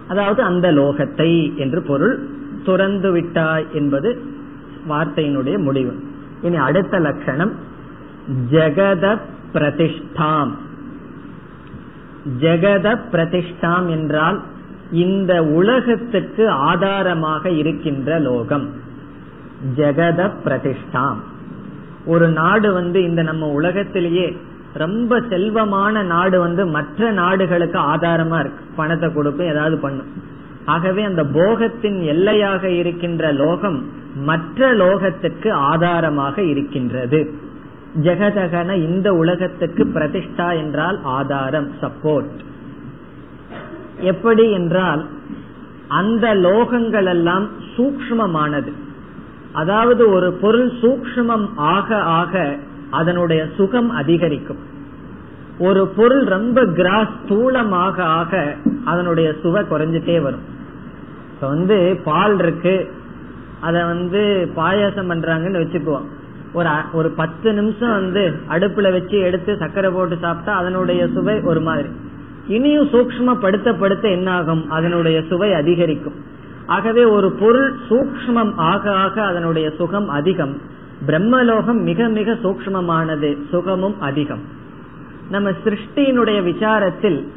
[0.07, 1.31] அதாவது அந்த லோகத்தை
[1.63, 2.15] என்று பொருள்
[2.63, 4.09] துறந்து விட்டாய் என்பது
[4.89, 5.93] வார்த்தையினுடைய முடிவு.
[6.41, 7.53] இனி அடுத்த லட்சணம்
[8.51, 9.05] ஜெகத
[9.53, 10.51] பிரதிஷ்டாம்.
[12.39, 14.41] ஜெகத பிரதிஷ்டாம் என்றால்
[14.91, 18.69] இந்த உலகத்துக்கு ஆதாரமாக இருக்கின்ற லோகம்.
[19.75, 21.15] ஜெகத பிரதிஷ்டாம்
[22.05, 24.37] ஒரு நாடு வந்து இந்த நம்ம உலகத்திலேயே
[24.73, 28.63] ரொம்ப செல்வமான நாடு வந்து மற்ற நாடுகளுக்கு ஆதாரமா இருக்கு.
[28.75, 30.07] பணத்தை கொடுக்கும் ஏதாவது பண்ணும்.
[30.65, 37.33] ஆகவே அந்த போகத்தின் எல்லையாக இருக்கின்ற லோகம் மற்ற லோகத்துக்கு ஆதாரமாக இருக்கின்றது.
[37.95, 42.39] ஜெகதகன இந்த உலகத்துக்கு பிரதிஷ்டா என்றால் ஆதாரம் சப்போர்ட்
[44.01, 45.05] எப்படி என்றால்
[45.87, 48.71] அந்த லோகங்கள் எல்லாம் சூக்மமானது
[49.53, 52.55] அதாவது ஒரு பொருள் சூக்மம் ஆக ஆக
[52.89, 54.57] அதனுடைய சுகம் அதிகரிக்கும்.
[55.59, 60.45] ஒரு பொருள் ரொம்ப கிராஸ் ஸ்தூலமாக ஆக அதனுடைய சுவை குறைஞ்சிட்டே வரும்.
[61.33, 62.91] இப்ப வந்து பால் இருக்கு
[63.59, 66.07] அத வந்து பாயாசம் பண்றாங்கன்னு வச்சுக்குவோம்.
[66.53, 71.89] ஒரு ஒரு பத்து நிமிஷம் வந்து அடுப்புல வச்சு எடுத்து சக்கரை போட்டு சாப்பிட்டா அதனுடைய சுவை ஒரு மாதிரி.
[72.47, 76.13] இனியும் சூக்மப்படுத்தப்படுத்த என்ன ஆகும் அதனுடைய சுவை அதிகரிக்கும்.
[76.65, 80.57] ஆகவே ஒரு பொருள் சூக்மம் ஆக ஆக அதனுடைய சுகம் அதிகம்.
[81.07, 84.41] பிரம்மலோகம் மிக மிக சூக்மமானது சுகமும் அதிகம்.
[85.29, 87.27] நம்ம சிருஷ்டியினுடைய விசாரத்தில்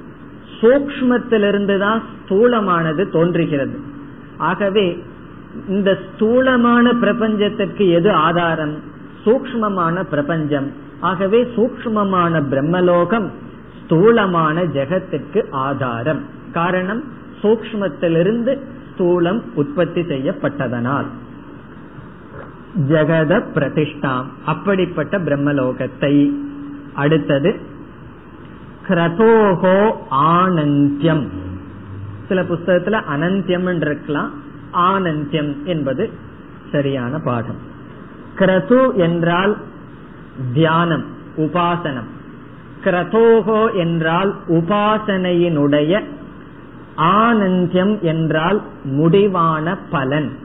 [0.60, 3.78] சூக்மத்திலிருந்து தான் ஸ்தூலமானது தோன்றுகிறது.
[4.38, 5.02] ஆகவே
[5.68, 8.92] இந்த ஸ்தூலமான பிரபஞ்சத்திற்கு எது ஆதாரம்?
[9.24, 10.72] சூக்மமான பிரபஞ்சம்.
[11.00, 13.30] ஆகவே சூக்மமான பிரம்மலோகம்
[13.82, 16.22] ஸ்தூலமான ஜெகத்திற்கு ஆதாரம்.
[16.52, 17.04] காரணம்
[17.42, 18.58] சூக்மத்திலிருந்து
[18.90, 21.04] ஸ்தூலம் உற்பத்தி செய்யப்பட்டதனால்.
[22.88, 24.24] ஜெகத பிரதிஷ்டாம்.
[24.44, 26.32] அப்படிப்பட்ட பிரம்மலோகத்தை.
[26.94, 27.60] அடுத்தது
[28.88, 31.28] கிரதோகோ ஆனந்தியம்.
[32.28, 34.30] சில புஸ்தகத்துல அனந்தியம் இருக்கலாம்.
[34.72, 36.10] ஆனந்தியம் என்பது
[36.72, 37.72] சரியான பாடம்.
[38.38, 39.56] கிரது என்றால்
[40.52, 41.04] தியானம்
[41.36, 42.10] உபாசனம்.
[42.84, 46.02] கிரதோகோ என்றால் உபாசனையினுடைய
[46.96, 50.38] ஆனந்தியம் என்றால் முடிவான பலன்.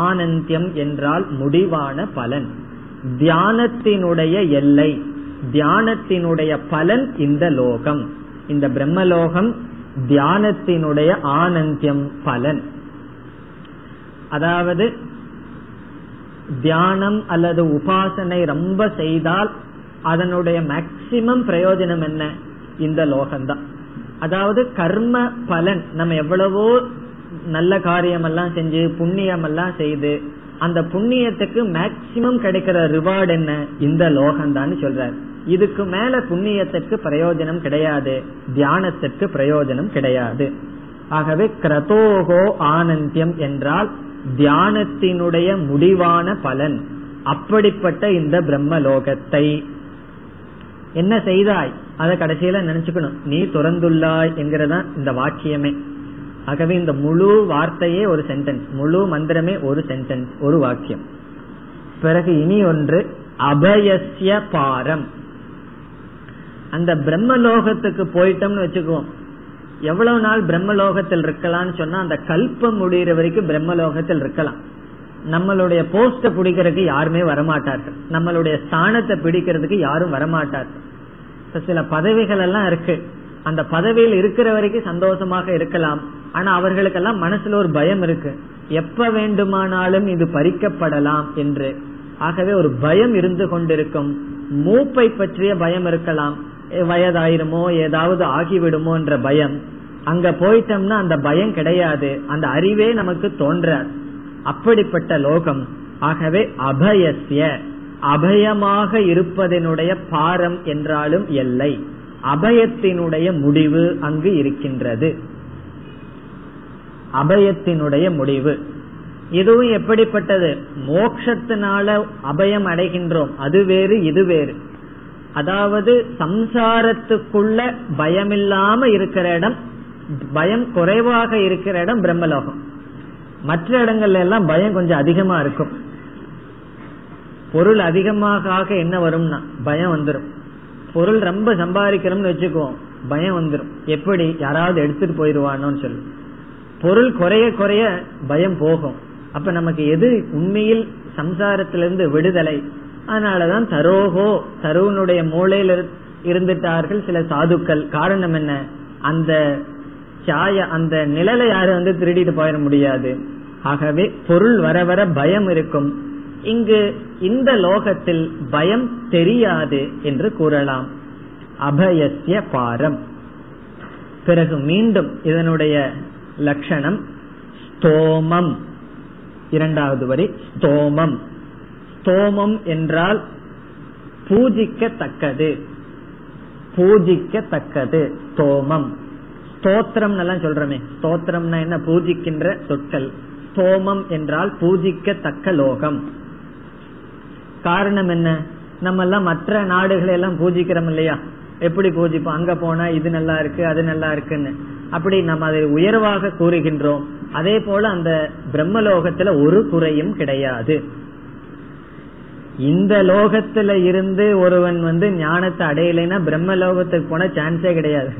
[0.00, 2.48] ஆனந்தியம் என்றால் முடிவான பலன்.
[3.18, 5.02] தியானத்தினுடைய எல்லை
[5.52, 8.10] தியானத்தினுடைய பலன் இந்த லோகம்.
[8.46, 9.54] இந்த பிரம்மலோகம்
[10.08, 12.62] தியானத்தினுடைய ஆனந்தியம் பலன்.
[14.28, 14.96] அதாவது
[16.62, 19.50] தியானம் அல்லது உபாசனை ரொம்ப செய்தால்
[20.02, 22.30] அதனுடைய மேக்சிமம் பிரயோஜனம் என்ன?
[22.78, 23.62] இந்த லோகம்தான்.
[24.18, 26.80] அதாவது கர்ம பலன் நம்ம எவ்வளவோ
[27.46, 30.22] நல்ல காரியம் எல்லாம் செஞ்சு புண்ணியம் எல்லாம் செய்து
[30.58, 33.52] அந்த புண்ணியத்துக்கு மேக்சிமம் கிடைக்கிற ரிவார்டு என்ன?
[33.78, 35.14] இந்த லோகம்தான் சொல்றாரு.
[35.46, 38.22] இதுக்கு மேல புண்ணியத்திற்கு பிரயோஜனம் கிடையாது
[38.54, 40.52] தியானத்திற்கு பிரயோஜனம் கிடையாது.
[41.08, 43.90] ஆகவே கிரதோகோ ஆனந்தியம் என்றால்
[44.36, 46.86] தியானத்தினுடைய முடிவான பலன்
[47.22, 49.64] அப்படிப்பட்ட இந்த பிரம்மலோகத்தை.
[50.92, 51.72] என்ன செய்தாய்?
[51.96, 53.24] அதை கடைசியில நினைச்சுக்கணும்.
[53.24, 55.76] நீ துறந்துள்ளாய் என்கிறதா இந்த வாக்கியமே.
[56.46, 61.00] ஆகவே இந்த முழு வார்த்தையே ஒரு சென்டென்ஸ் முழு மந்திரமே ஒரு சென்டென்ஸ் ஒரு வாக்கியம்.
[62.02, 65.06] பிறகு இனி ஒன்று அபயசிய பாரம்.
[66.70, 69.04] அந்த பிரம்மலோகத்துக்கு போயிட்டோம்னு வச்சுக்குவோம்.
[69.82, 74.54] எவ்வளவு நாள் பிரம்மலோகத்தில் இருக்கலாம்னு சொன்னா அந்த கல்பம் முடிகிற வரைக்கும் பிரம்மலோகத்தில் இருக்கலாம்.
[75.30, 77.96] நம்மளுடைய போஸ்ட பிடிக்கிறதுக்கு யாருமே வரமாட்டார்கள்.
[78.12, 81.60] நம்மளுடைய ஸ்தானத்தை பிடிக்கிறதுக்கு யாரும் வரமாட்டார்கள்.
[81.66, 83.02] சில பதவிகள் எல்லாம் இருக்கு.
[83.42, 86.00] அந்த பதவியில் இருக்கிற வரைக்கும் சந்தோஷமாக இருக்கலாம்.
[86.32, 88.38] ஆனா அவர்களுக்கெல்லாம் மனசுல ஒரு பயம் இருக்கு.
[88.68, 91.82] எப்ப வேண்டுமானாலும் இது பறிக்கப்படலாம் என்று.
[92.18, 94.10] ஆகவே ஒரு பயம் இருந்து கொண்டிருக்கும்.
[94.66, 96.36] மூப்பை பற்றிய பயம் இருக்கலாம்.
[96.72, 99.60] வயதாயிருமோ ஏதாவது ஆகிவிடுமோ என்ற பயம்.
[100.04, 102.20] அங்க போயிட்டோம்னா அந்த பயம் கிடையாது.
[102.26, 103.86] அந்த அறிவே நமக்கு தோன்ற
[104.42, 105.68] அப்படிப்பட்ட லோகம்.
[105.98, 107.58] ஆகவே அபயசிய
[108.16, 111.84] அபயமாக இருப்பதனுடைய பாரம் என்றாலும் எல்லை
[112.34, 115.18] அபயத்தினுடைய முடிவு அங்கு இருக்கின்றது.
[117.22, 118.66] அபயத்தினுடைய முடிவு.
[119.30, 120.56] இதுவும் எப்படிப்பட்டது?
[120.88, 123.28] மோக்ஷத்தினால அபயம் அடைகின்றோம்.
[123.36, 124.56] அது வேறு இது வேறு.
[125.32, 127.58] அதாவது சம்சாரத்துக்குள்ள
[127.98, 129.54] பயமில்லாம இருக்கிற இடம்
[130.32, 132.60] பயம் குறைவாக இருக்கிற இடம் பிரம்மலோகம்.
[133.42, 135.72] மற்ற இடங்கள்ல எல்லாம் பயம் கொஞ்சம் அதிகமா இருக்கும்.
[137.52, 140.28] பொருள் அதிகமாக ஆக என்ன வரும்னா பயம் வந்துடும்
[140.92, 142.76] பொருள் ரொம்ப சம்பாதிக்கிறோம்னு வச்சுக்குவோம்
[143.08, 144.36] பயம் வந்துடும் எப்படி?
[144.38, 146.02] யாராவது எடுத்துட்டு போயிருவானோன்னு சொல்லி.
[146.80, 148.94] பொருள் குறைய குறைய பயம் போகும்.
[149.32, 152.56] அப்ப நமக்கு எது உண்மையில் சம்சாரத்திலிருந்து விடுதலை?
[153.06, 155.88] அதனாலதான் தரோகோ தருவனுடைய மூளையில
[156.24, 157.88] இருந்துட்டார்கள் சில சாதுக்கள்.
[157.88, 158.64] காரணம் என்ன?
[159.00, 159.58] அந்த
[160.26, 163.18] சாய அந்த நிழலை யாரும் வந்து திருடிட்டு போயிட முடியாது.
[163.62, 166.02] ஆகவே பொருள் வர வர பயம் இருக்கும்.
[166.42, 170.86] இங்கு இந்த லோகத்தில் பயம் தெரியாது என்று கூறலாம்.
[171.60, 172.98] அபயசிய பாரம்.
[174.26, 175.90] பிறகு மீண்டும் இதனுடைய
[176.38, 177.04] லட்சணம்
[177.78, 178.56] ஸ்தோமம்.
[179.50, 181.18] இரண்டாவது வரி ஸ்தோமம்.
[182.04, 183.22] ஸ்தோமம் என்றால்
[184.28, 185.60] பூஜிக்கத்தக்கது.
[186.76, 188.12] பூஜிக்கத்தக்கது.
[188.36, 188.86] ஸ்தோமம்
[189.62, 190.80] ஸ்தோத்திரம் எல்லாம் சொல்றமே.
[191.02, 191.78] ஸ்தோத்திரம்னா என்ன?
[191.78, 193.10] பூஜிக்கின்ற சொற்கள்.
[193.54, 196.10] ஸ்தோமம் என்றால் பூஜிக்கத்தக்க லோகம்.
[197.62, 198.42] காரணம் என்ன?
[198.80, 201.18] நம்ம எல்லாம் மற்ற நாடுகளை எல்லாம் பூஜிக்கிறோம் இல்லையா?
[201.58, 202.28] எப்படி பூஜிப்போம்?
[202.28, 204.54] அங்க போனா இது நல்லா இருக்கு அது நல்லா இருக்குன்னு.
[204.90, 207.04] அப்படி நம்ம அதை உயர்வாக கூறுகின்றோம்.
[207.32, 211.00] அதே போல அந்த பிரம்மலோகத்துல ஒரு குறையும் கிடையாது.
[212.58, 218.10] இந்த லோகத்துல இருந்து ஒருவன் வந்து ஞானத்தை அடையலைன்னா பிரம்ம லோகத்துக்கு போன சான்ஸே கிடையாது.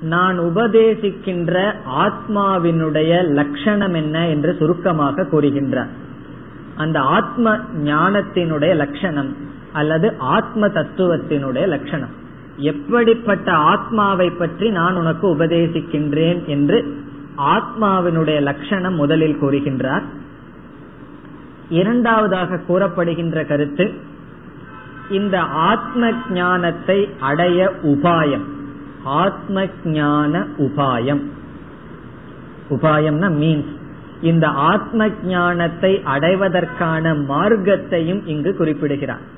[0.02, 5.88] நான் உபதேசிக்கின்ற ஆத்மாவினுடைய லட்சணம் என்ன என்று சுருக்கமாக கூறுகின்றார்.
[6.76, 9.38] அந்த ஆத்ம ஞானத்தினுடைய லட்சணம்
[9.74, 12.22] அல்லது ஆத்ம தத்துவத்தினுடைய லட்சணம்.
[12.58, 17.03] எப்படிப்பட்ட ஆத்மாவை பற்றி நான் உனக்கு உபதேசிக்கின்றேன் என்று
[17.38, 20.04] ஆத்மாவினுடைய லட்சணம் முதலில் கூறுகின்றார்.
[21.70, 23.94] இரண்டாவதாக கூறப்படுகின்ற கருத்து
[25.10, 28.44] இந்த ஆத்ம ஞானத்தை அடைய உபாயம்.
[29.04, 31.22] ஆத்ம ஞான உபாயம்.
[32.70, 33.82] உபாயம்னா மீன்ஸ்
[34.22, 39.32] இந்த ஆத்ம ஞானத்தை அடைவதற்கான மார்க்கத்தையும் இங்கு குறிப்பிடுகிறார்.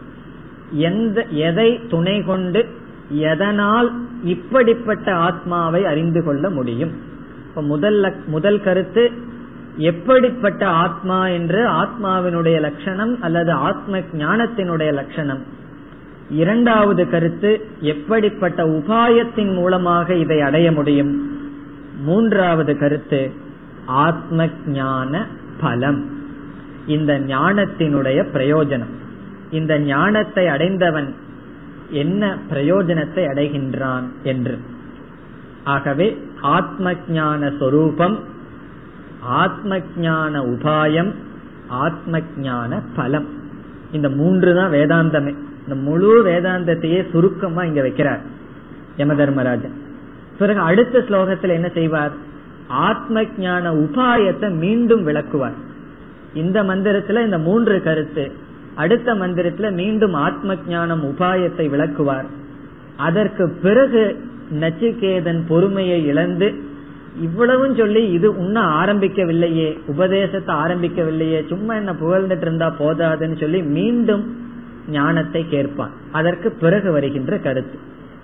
[0.71, 2.67] எந்த எதை துணை கொண்டு
[3.09, 3.91] எதனால்
[4.23, 7.13] இப்படிப்பட்ட ஆத்மாவை அறிந்து கொள்ள முடியும்?
[7.62, 9.12] முதல் முதல் கருத்து
[9.78, 15.43] எப்படிப்பட்ட ஆத்மா என்று ஆத்மாவினுடைய லட்சணம் அல்லது ஆத்ம ஞானத்தினுடைய லட்சணம்.
[16.30, 21.39] இரண்டாவது கருத்து எப்படிப்பட்ட உபாயத்தின் மூலமாக இதை அடைய முடியும்.
[22.01, 23.32] மூன்றாவது கருத்து
[23.86, 25.26] ஆத்ம ஞான
[25.60, 26.10] பலம்.
[26.88, 28.93] இந்த ஞானத்தினுடைய பிரயோஜனம்.
[29.51, 31.16] இந்த ஞானத்தை அடைந்தவன்
[31.89, 34.58] என்ன பிரயோஜனத்தை அடைகின்றான் என்று.
[35.64, 38.19] ஆகவே ஆத்ம ஞான சொரூபம்
[39.21, 41.13] ஆத்ம ஞான உபாயம்
[41.67, 43.25] ஆத்ம ஞான பலம்.
[43.91, 45.36] இந்த மூன்று தான் வேதாந்தமே.
[45.63, 48.19] இந்த முழு வேதாந்தத்தையே சுருக்கமா இங்க வைக்கிறார்
[48.97, 49.83] யம தர்மராஜன்
[50.38, 52.11] பிறகு அடுத்த ஸ்லோகத்தில் என்ன செய்வார்?
[52.67, 55.53] ஆத்ம ஞான உபாயத்தை மீண்டும் விளக்குவார்.
[56.33, 58.31] இந்த மந்திரத்துல இந்த மூன்று கருத்து
[58.75, 62.25] அடுத்த மந்திரத்துல மீண்டும் ஆத்ம ஞானம் உபாயத்தை விளக்குவார்.
[62.97, 66.53] அதற்கு பிறகு நச்சிகேதன் பொறுமையை இழந்து
[67.21, 74.43] இவ்வளவும் சொல்லி இது உன்ன ஆரம்பிக்கவில்லையே உபதேசத்தை ஆரம்பிக்கவில்லையே சும்மா என்ன புகழ்ந்துட்டு இருந்தா போதாதுன்னு சொல்லி மீண்டும்
[74.89, 75.91] ஞானத்தை கேட்பான்.
[76.11, 77.77] அதற்கு பிறகு வருகின்ற கருத்து.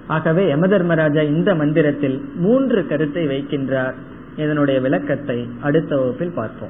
[0.08, 3.94] ஆகவே யமதர்மராஜா இந்த மந்திரத்தில் மூன்று கருத்தை வைக்கின்றார்.
[4.38, 6.70] இதனுடைய விளக்கத்தை அடுத்த வகுப்பில் பார்ப்போம்.